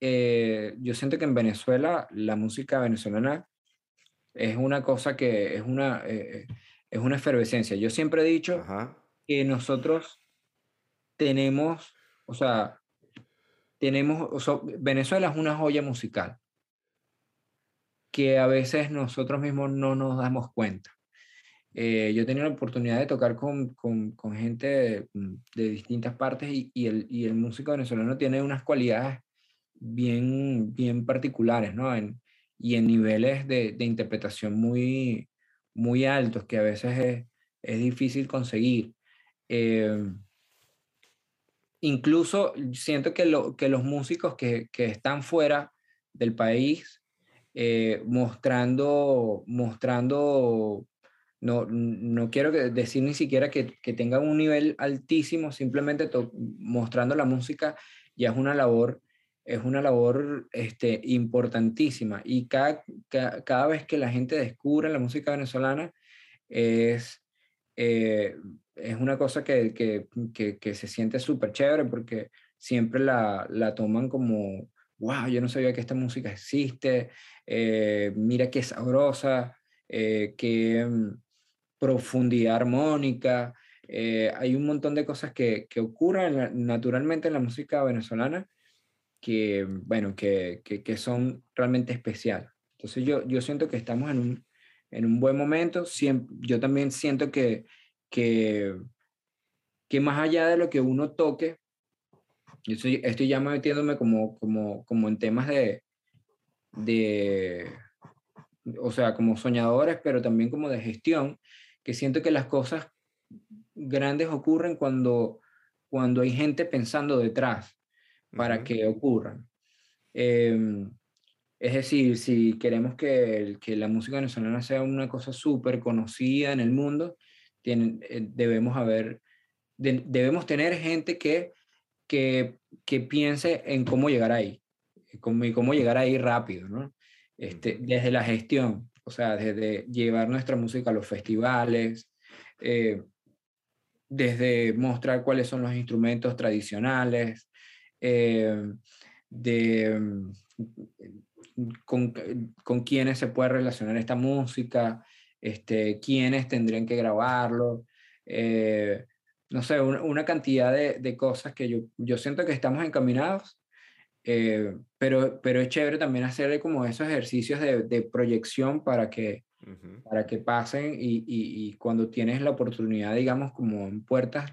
[0.00, 3.48] yo siento que en Venezuela la música venezolana
[4.34, 6.46] es una cosa que es una, eh,
[6.90, 7.76] es una efervescencia.
[7.76, 8.64] Yo siempre he dicho
[9.26, 10.20] que nosotros
[11.16, 11.94] tenemos,
[12.26, 12.80] o sea,
[13.78, 14.44] tenemos,
[14.80, 16.38] Venezuela es una joya musical
[18.14, 20.92] que a veces nosotros mismos no nos damos cuenta.
[21.74, 25.08] Eh, yo he tenido la oportunidad de tocar con, con, con gente de,
[25.56, 29.18] de, distintas partes y, y, el, y, el, músico venezolano tiene unas cualidades
[29.74, 31.92] bien, bien particulares, ¿no?
[31.92, 32.20] En,
[32.56, 35.28] y en niveles de, de interpretación muy,
[35.74, 37.26] muy altos que a veces es,
[37.62, 38.94] es difícil conseguir.
[39.48, 40.04] Eh,
[41.80, 45.72] incluso siento que, lo, que los músicos que, que, están fuera
[46.12, 47.00] del país
[47.54, 50.86] eh, mostrando, mostrando
[51.40, 56.10] no, no quiero decir ni siquiera que, que tengan un nivel altísimo, simplemente
[56.58, 57.76] mostrando la música
[58.16, 59.02] ya es una labor
[59.44, 62.22] es una labor este, importantísima.
[62.24, 65.92] Y cada, cada, vez que la gente descubre la música venezolana
[66.48, 67.22] es,
[67.76, 68.36] eh,
[68.74, 70.08] es una cosa que, que,
[70.58, 75.74] que, se siente súper chévere porque siempre la, la, toman como, wow, yo no sabía
[75.74, 77.10] que esta música existe,
[77.46, 81.22] eh, mira qué sabrosa, eh, qué mm,
[81.78, 83.54] profundidad armónica.
[83.88, 88.48] hay un montón de cosas que, que ocurren naturalmente en la música venezolana
[89.24, 92.50] que, bueno, que, que, son realmente especiales.
[92.76, 94.46] Entonces yo, yo siento que estamos en un,
[94.90, 95.86] en un buen momento.
[95.86, 97.64] Siempre, yo también siento que,
[98.10, 98.78] que,
[99.88, 101.56] que más allá de lo que uno toque,
[102.66, 105.83] estoy, estoy ya metiéndome como, como, como en temas de,
[106.76, 107.72] de,
[108.80, 111.38] o sea, como soñadores, pero también como de gestión,
[111.82, 112.88] que siento que las cosas
[113.74, 115.40] grandes ocurren cuando,
[115.88, 117.76] cuando hay gente pensando detrás
[118.30, 119.46] para que ocurran.
[120.12, 120.90] Em,
[121.58, 126.60] es decir, si queremos que, que, la música venezolana sea una cosa súper conocida en
[126.60, 127.16] el mundo,
[127.62, 129.20] tienen, eh, debemos, haber,
[129.76, 131.52] debemos tener gente que,
[132.06, 134.62] que, que, piense en cómo llegar ahí,
[135.20, 136.94] cómo, y cómo llegar ahí rápido, ¿no?
[137.36, 142.10] Este, desde la gestión, o sea, desde llevar nuestra música a los festivales,
[142.60, 143.02] eh,
[144.08, 147.50] desde mostrar cuáles son los instrumentos tradicionales,
[148.00, 148.72] eh,
[149.28, 150.32] de mm,
[151.84, 152.12] con,
[152.62, 155.04] con quiénes se puede relacionar esta música,
[155.40, 157.84] este, quiénes tendrían que grabarlo,
[158.26, 159.06] eh,
[159.50, 163.58] no sé, una, cantidad de, de, cosas que yo, yo siento que estamos encaminados,
[164.24, 169.44] eh, pero, pero es chévere también hacer como esos ejercicios de, de proyección para que,
[170.04, 171.24] para que pasen y, y,
[171.68, 174.50] y, cuando tienes la oportunidad, digamos, como en puertas,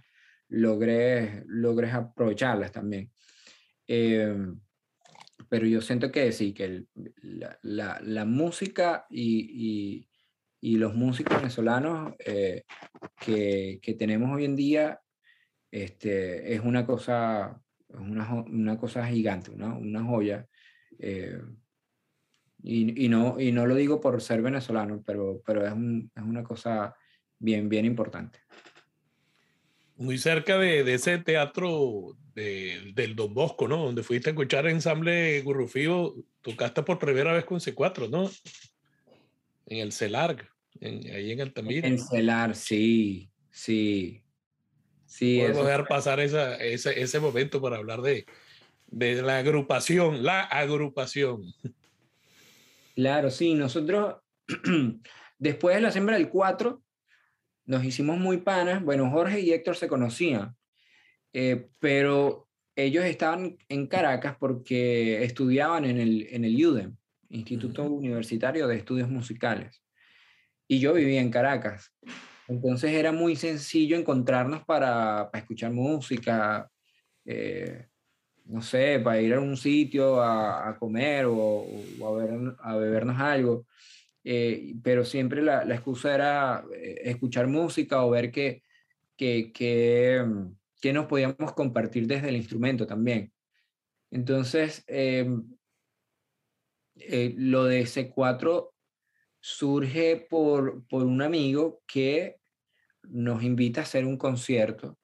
[0.50, 3.12] logres, logres aprovecharlas también.
[3.88, 4.60] Em,
[5.50, 6.86] pero yo siento que sí, que
[7.22, 10.08] la, la, la, música y,
[10.62, 12.64] y los músicos venezolanos eh,
[13.20, 15.02] que, que, tenemos hoy en día
[15.72, 17.60] este, es una cosa,
[18.00, 19.78] una, una cosa gigante, ¿no?
[19.78, 20.48] una joya.
[21.00, 21.42] Eh,
[22.64, 26.24] y, y, no, y no lo digo por ser venezolano, pero, pero es, un, es
[26.24, 26.96] una cosa
[27.40, 28.40] bien, bien importante.
[29.98, 33.86] Muy cerca de, de ese teatro de, del Don Bosco, ¿no?
[33.86, 38.30] Donde fuiste a escuchar el ensamble Gurrufío, tocaste por primera vez con C4, ¿no?
[39.68, 40.50] En el CELAR,
[40.80, 41.88] en, ahí en Altamira.
[41.88, 44.24] En CELAR, sí, sí.
[45.12, 48.26] Sí, Podemos dejar pasar esa, ese, ese momento para hablar de,
[48.88, 51.44] de la agrupación, la agrupación.
[52.96, 54.16] Claro, sí, nosotros
[55.38, 56.82] después de la siembra del 4
[57.66, 58.82] nos hicimos muy panas.
[58.82, 60.56] Bueno, Jorge y Héctor se conocían,
[61.34, 62.48] eh, pero
[62.78, 66.96] ellos estaban en Caracas porque estudiaban en el, en el UDEM,
[67.28, 69.84] Instituto Universitario de Estudios Musicales.
[70.70, 71.94] Y yo vivía en Caracas.
[72.52, 76.70] Entonces era muy sencillo encontrarnos para, para escuchar música,
[77.26, 77.88] eh,
[78.46, 82.76] no sé, para ir a un sitio a, a comer o, o a, ver, a,
[82.76, 83.66] bebernos algo.
[84.24, 88.62] Eh, pero siempre la, la, excusa era eh, escuchar música o ver qué
[89.16, 90.26] que, que,
[90.82, 93.32] que, nos podíamos compartir desde el instrumento también.
[94.10, 95.30] Entonces, eh,
[96.96, 98.72] eh, lo de C4
[99.40, 102.41] surge por, por un amigo que
[103.12, 104.98] nos invita a hacer un concierto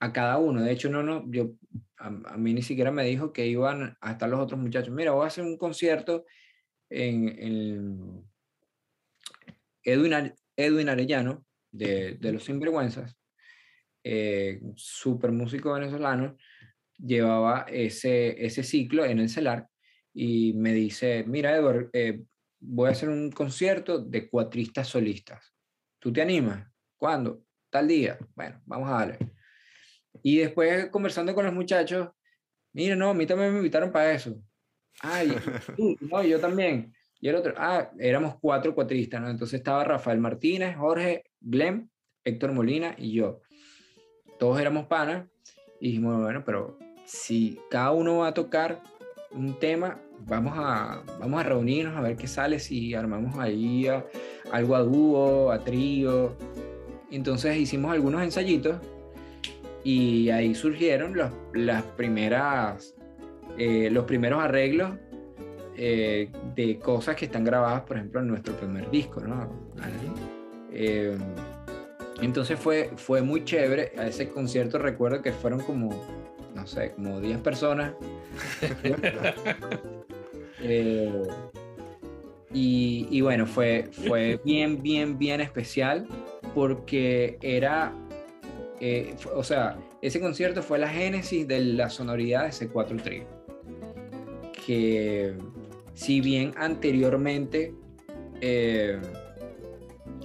[0.00, 0.62] a cada uno.
[0.62, 1.52] De hecho, no, no, yo,
[1.98, 4.92] a, a, mí ni siquiera me dijo que iban a estar los otros muchachos.
[4.92, 6.24] Mira, voy a hacer un concierto
[6.90, 8.24] en, en
[9.82, 13.16] Edwin, Arellano, de, de Los Sinvergüenzas,
[14.04, 16.36] eh, súper músico venezolano,
[16.98, 19.68] llevaba ese, ese ciclo en el CELAR
[20.12, 22.22] y me dice, mira Edward, eh,
[22.60, 25.52] voy a hacer un concierto de cuatristas solistas.
[25.98, 26.73] ¿Tú te animas?
[27.04, 27.42] ¿Cuándo?
[27.68, 28.18] Tal día.
[28.34, 29.18] Bueno, vamos a darle.
[30.22, 32.08] Y después conversando con los muchachos,
[32.72, 34.34] mira, no, a mí también me invitaron para eso.
[35.02, 35.28] Ay,
[35.76, 36.94] tú, no, yo también.
[37.20, 39.28] Y el otro, ah, éramos cuatro cuatristas, ¿no?
[39.28, 41.90] Entonces estaba Rafael Martínez, Jorge, Glenn,
[42.24, 43.42] Héctor Molina y yo.
[44.38, 45.28] Todos éramos panas
[45.80, 48.82] y dijimos, bueno, pero si cada uno va a tocar
[49.30, 54.06] un tema, vamos a, vamos a reunirnos a ver qué sale, si armamos ahí a,
[54.50, 56.34] algo a dúo, a trío.
[57.14, 58.76] Entonces hicimos algunos ensayitos
[59.84, 62.94] y ahí surgieron los, las primeras,
[63.56, 64.92] eh, los primeros arreglos
[65.76, 69.48] eh, de cosas que están grabadas, por ejemplo, en nuestro primer disco, ¿no?
[70.72, 71.16] Eh,
[72.20, 73.92] entonces fue, fue muy chévere.
[73.96, 75.90] A ese concierto recuerdo que fueron como,
[76.54, 77.92] no sé, como 10 personas.
[82.52, 86.08] y, y, bueno, fue, fue bien, bien, bien especial
[86.54, 87.92] porque era,
[88.80, 93.24] eh, o sea, ese concierto fue la génesis de la sonoridad de ese 4 trío.
[94.66, 95.34] Que
[95.94, 97.74] si bien anteriormente
[98.40, 99.00] eh,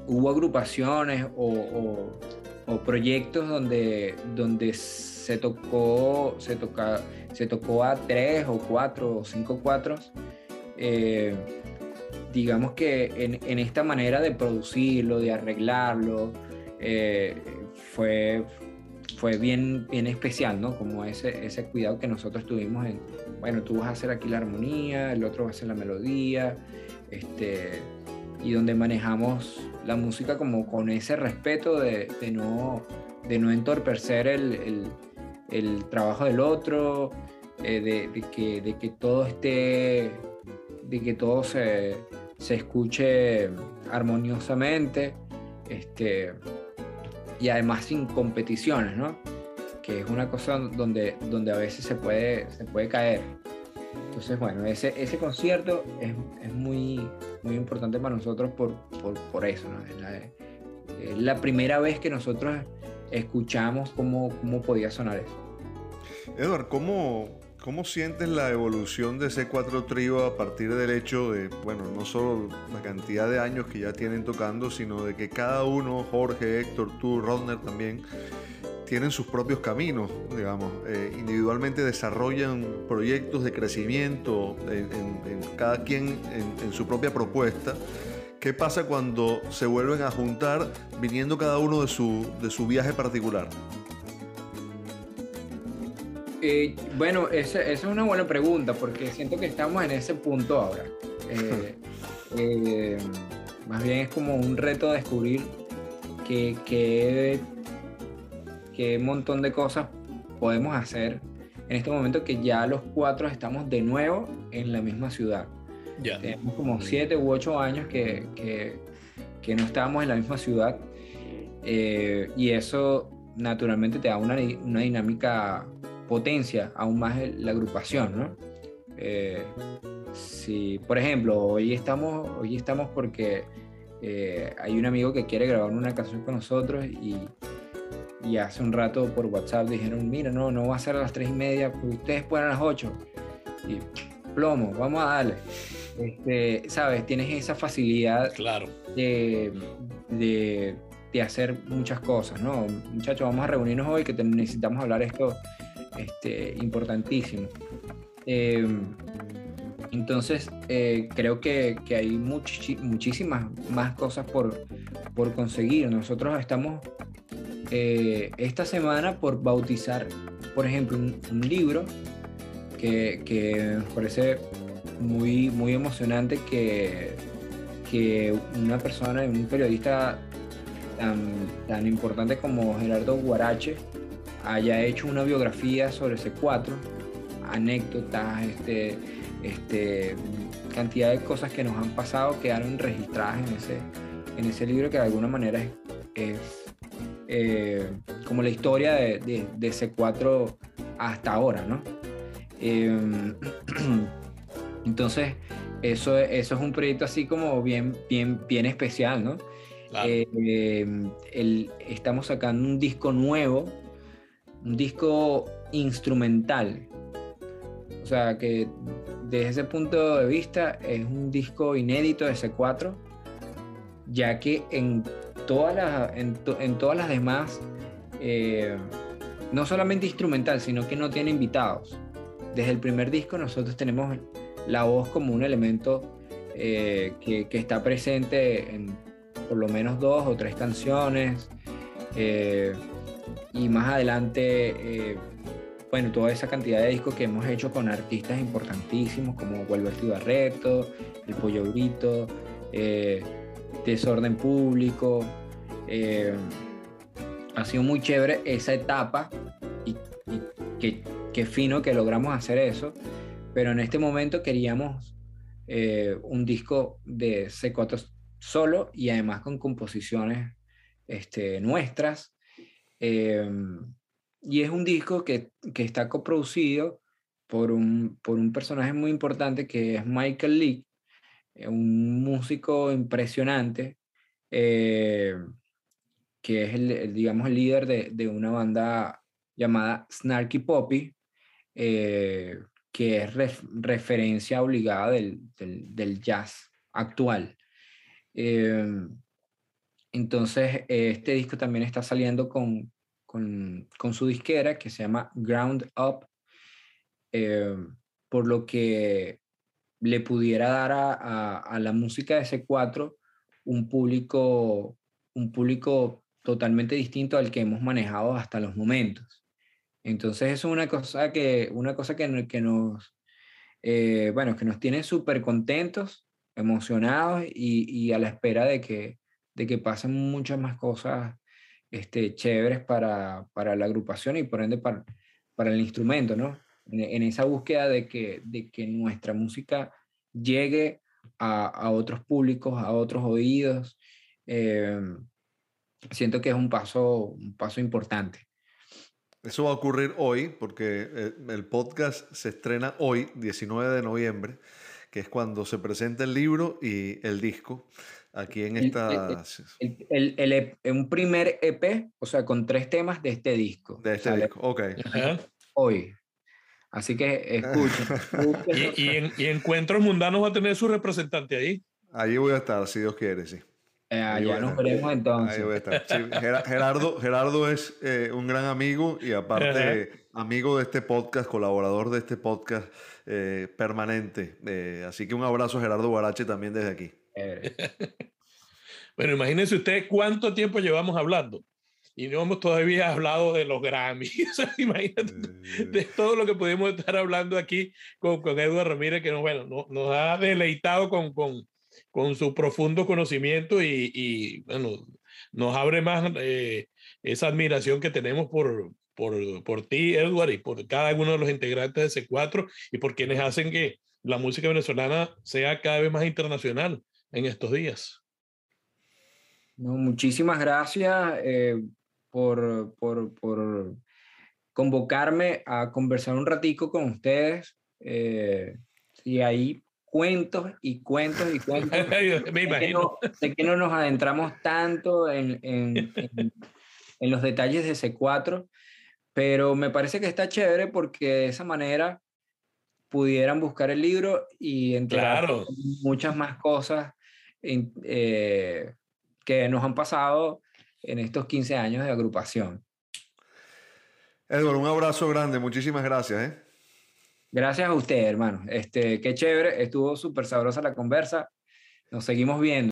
[0.08, 7.02] hubo agrupaciones o, o, o, proyectos donde, donde se tocó, se, toca,
[7.34, 10.12] se tocó a tres o cuatro o cinco cuatros,
[10.78, 11.36] eh,
[12.32, 16.32] digamos que en, en, esta manera de producirlo, de arreglarlo,
[16.80, 17.36] eh,
[17.94, 18.44] fue,
[19.18, 20.78] fue bien, bien especial, ¿no?
[20.78, 23.00] Como ese, ese cuidado que nosotros tuvimos en,
[23.40, 26.56] bueno, tú vas a hacer aquí la armonía, el otro va a hacer la melodía,
[27.12, 27.82] este,
[28.44, 32.84] y donde manejamos la música como con ese respeto de, de no,
[33.28, 34.88] de no entorpecer el, el,
[35.50, 37.12] el trabajo del otro,
[37.64, 40.12] eh, de, que, de que todo esté,
[40.84, 41.98] de que todo se,
[42.40, 43.50] se escuche
[43.92, 45.14] armoniosamente,
[45.70, 46.34] este,
[47.40, 49.16] y además sin competiciones, ¿no?
[49.84, 53.22] que es una cosa donde, donde a veces se puede, se puede caer.
[54.08, 56.14] Entonces, bueno, ese, ese concierto es,
[56.44, 57.08] es muy,
[57.44, 59.68] muy importante para nosotros por, por, por eso.
[59.70, 59.84] ¿no?
[59.86, 62.58] Es, la, es, la, primera vez que nosotros
[63.12, 66.36] escuchamos cómo, cómo podía sonar eso.
[66.38, 71.84] Edward, ¿cómo, ¿cómo sientes la evolución de C4 Trío a partir del hecho de, bueno,
[71.96, 76.04] no solo la cantidad de años que ya tienen tocando, sino de que cada uno,
[76.10, 78.02] Jorge, Héctor, tú, Rodner también,
[78.88, 84.90] tienen sus propios caminos, digamos, eh, individualmente desarrollan proyectos de crecimiento en,
[85.32, 87.76] en, cada quien en, en, su propia propuesta.
[88.40, 92.94] ¿Qué pasa cuando se vuelven a juntar viniendo cada uno de su, de su viaje
[92.94, 93.48] particular?
[96.42, 100.60] Eh, bueno, esa, esa, es una buena pregunta porque siento que estamos en ese punto
[100.60, 100.84] ahora.
[101.32, 101.76] Eh,
[102.38, 102.98] Eh,
[103.68, 105.42] más bien es como un reto descubrir
[106.28, 107.40] qué, qué,
[108.74, 109.88] qué montón de cosas
[110.40, 111.22] podemos hacer
[111.68, 115.48] en este momento que ya los cuatro estamos de nuevo en la misma ciudad.
[116.02, 118.80] Tenemos como siete u ocho años que, que,
[119.42, 120.78] que no estábamos en la misma ciudad
[121.64, 125.66] eh, y eso naturalmente te da una, una dinámica
[126.10, 128.36] potencia aún más la agrupación, ¿no?
[128.98, 129.44] Eh,
[130.12, 133.44] si, por ejemplo, hoy estamos, hoy estamos porque
[134.02, 137.16] eh, hay un amigo que quiere grabar una canción con nosotros y,
[138.26, 141.14] y hace un rato por WhatsApp dijeron, mira, no, no va a ser a las
[141.14, 142.92] tres y media, ustedes pueden a las ocho.
[143.68, 143.78] Y
[144.34, 145.36] plomo, vamos a darle.
[145.98, 148.68] Este, Sabes, tienes esa facilidad Claro.
[148.96, 149.54] de,
[150.10, 150.76] de,
[151.14, 152.66] de hacer muchas cosas, ¿no?
[152.94, 155.36] Muchachos, vamos a reunirnos hoy que te- necesitamos hablar esto
[155.98, 157.48] este, importantísimo.
[158.26, 158.68] Eh,
[159.92, 164.68] entonces, eh, creo que, que hay muchísimas más cosas por,
[165.16, 165.90] por conseguir.
[165.90, 166.82] Nosotros estamos
[167.72, 170.08] eh, esta semana por bautizar,
[170.54, 171.86] por ejemplo, un, libro
[172.78, 174.38] que, que parece
[175.00, 177.16] muy, muy emocionante que,
[177.90, 180.20] que una persona, un periodista
[181.00, 181.34] tan,
[181.68, 183.76] tan importante como Gerardo Guarache
[184.46, 186.74] haya hecho una biografía sobre C4,
[187.52, 188.98] anécdotas, este,
[189.44, 190.16] este,
[190.74, 193.78] cantidad de cosas que nos han pasado quedaron registradas en ese,
[194.38, 195.70] en ese libro que de alguna manera es,
[196.16, 196.40] es,
[197.28, 197.90] eh,
[198.26, 200.56] como la historia de, de, de C4
[200.98, 201.82] hasta ahora, ¿no?
[202.60, 203.34] Eh,
[204.86, 205.36] entonces,
[205.82, 209.38] eso, eso es un proyecto así como bien, bien, bien especial, ¿no?
[209.90, 210.10] Claro.
[210.10, 210.88] Eh, eh,
[211.34, 213.66] el- estamos sacando un disco nuevo,
[214.66, 216.88] un disco instrumental.
[218.04, 218.68] O sea que
[219.30, 222.94] desde ese punto de vista es un disco inédito de C4,
[224.08, 225.04] ya que en
[225.46, 227.60] todas las, en, to- todas las demás,
[228.20, 228.78] eh,
[229.52, 231.98] no solamente instrumental, sino que no tiene invitados.
[232.56, 234.18] Desde el primer disco nosotros tenemos
[234.68, 236.02] la voz como un elemento
[236.56, 238.98] eh, que, que está presente en
[239.48, 241.50] por lo menos dos o tres canciones.
[242.16, 242.74] eh,
[243.54, 245.18] y más adelante, eh,
[245.92, 250.88] bueno, toda esa cantidad de discos que hemos hecho con artistas importantísimos como Gualberto Barreto,
[251.28, 252.28] El Pollo Brito,
[252.72, 253.24] eh,
[253.86, 255.26] Desorden Público.
[255.88, 256.36] eh,
[257.56, 259.30] ha sido muy chévere esa etapa
[259.86, 260.42] y, y
[260.80, 261.04] qué,
[261.34, 262.94] qué fino que logramos hacer eso.
[263.54, 265.16] Pero en este momento queríamos
[265.68, 270.54] eh, un disco de C4 solo y además con composiciones
[271.08, 272.34] este, nuestras.
[273.00, 273.50] Eh,
[274.42, 277.02] y es un disco que, que está coproducido
[277.48, 280.86] por un, por un personaje muy importante que es Michael Lee,
[281.56, 283.98] eh, un músico impresionante,
[284.52, 285.36] eh,
[286.42, 289.22] que es el, el, digamos, el líder de, de una banda
[289.56, 291.14] llamada Snarky Poppy,
[291.76, 292.60] eh,
[292.92, 297.58] que es ref- referencia obligada del, del, del jazz actual.
[298.34, 298.86] Eh,
[300.12, 302.92] entonces, eh, este disco también está saliendo con,
[303.26, 306.26] con, su disquera que se llama Ground Up,
[307.32, 307.76] eh,
[308.28, 309.40] por lo que
[310.00, 313.16] le pudiera dar a, a, la música de C4
[313.66, 314.98] un público,
[315.36, 319.46] un público totalmente distinto al que hemos manejado hasta los momentos.
[320.04, 323.16] Entonces, eso es una cosa que, una cosa que, que nos,
[323.84, 326.26] eh, bueno, que nos tiene súper contentos,
[326.56, 329.19] emocionados y a la espera de que,
[329.60, 331.36] de que pasen muchas más cosas
[331.92, 335.04] este, chéveres para, para la agrupación y por ende para,
[335.54, 336.58] para el instrumento, ¿no?
[336.86, 339.94] En, esa búsqueda de que, de que nuestra música
[340.32, 341.02] llegue
[341.38, 344.00] a, a otros públicos, a otros oídos.
[344.48, 344.98] eh,
[346.10, 348.48] siento que es un paso, un paso importante.
[349.44, 354.60] Eso va a ocurrir hoy porque eh, el podcast se estrena hoy, 19 de noviembre,
[355.10, 357.88] que es cuando se presenta el libro y el disco
[358.34, 359.44] aquí en El- el- esta...
[359.80, 364.00] El, el- el EP un primer EP, o sea, con tres temas de este disco.
[364.04, 364.82] De este sale disco, ok.
[365.06, 365.40] Ajá.
[365.74, 366.14] Hoy.
[366.92, 368.08] Así que escuchen.
[368.96, 371.84] Y, y en, y Encuentros Mundanos va a tener su representante ahí.
[372.12, 373.58] Allí voy a estar, si Dios quiere, sí.
[374.12, 375.64] Eh, Ahí allá nos veremos Ahí entonces.
[375.64, 376.04] voy a estar.
[376.08, 381.50] Sí, Gera- Gerardo, Gerardo es eh, un gran amigo y aparte amigo de este podcast,
[381.50, 382.92] colaborador de este podcast
[383.26, 384.58] eh, permanente.
[384.66, 387.12] Eh, así que un abrazo a Gerardo Guarache también desde aquí.
[387.36, 387.76] Chévere.
[389.18, 391.62] Bueno, imagínense ustedes cuánto tiempo llevamos hablando.
[392.16, 394.28] Y no hemos todavía hablado de los Grammy.
[394.50, 395.34] O sea, imagínate
[395.86, 399.66] de todo lo que pudimos estar hablando aquí con, con Eduardo Ramírez, que nos, bueno,
[399.66, 401.68] nos, nos ha deleitado con, con,
[402.12, 405.06] con su profundo conocimiento y, bueno,
[405.52, 406.88] nos abre más eh,
[407.22, 409.36] esa admiración que tenemos por, por,
[409.66, 413.42] por ti, Edward, y por cada uno de los integrantes de C4 y por quienes
[413.42, 418.24] hacen que la música venezolana sea cada vez más internacional en estos días.
[419.76, 421.84] No, muchísimas gracias eh,
[422.30, 423.98] por, por, por,
[424.72, 427.78] convocarme a conversar un ratico con ustedes.
[428.00, 428.78] Eh,
[429.26, 431.92] y ahí cuentos y cuentos y cuentos.
[432.54, 433.18] Me imagino.
[433.38, 436.14] Sé que, no, nos adentramos tanto en, en,
[437.20, 438.66] en, los detalles de C4,
[439.40, 442.22] pero me parece que está chévere porque de esa manera
[443.08, 445.66] pudieran buscar el libro y entrar claro.
[446.04, 447.14] muchas más cosas
[447.62, 448.96] eh,
[449.46, 450.62] que nos han pasado
[451.02, 452.84] en estos 15 años de agrupación.
[454.50, 456.52] Edward, un abrazo grande, muchísimas gracias.
[456.52, 456.62] ¿eh?
[457.50, 458.66] Gracias a usted, hermano.
[458.68, 461.50] Este, qué chévere, estuvo súper sabrosa la conversa.
[462.12, 462.92] Nos seguimos viendo.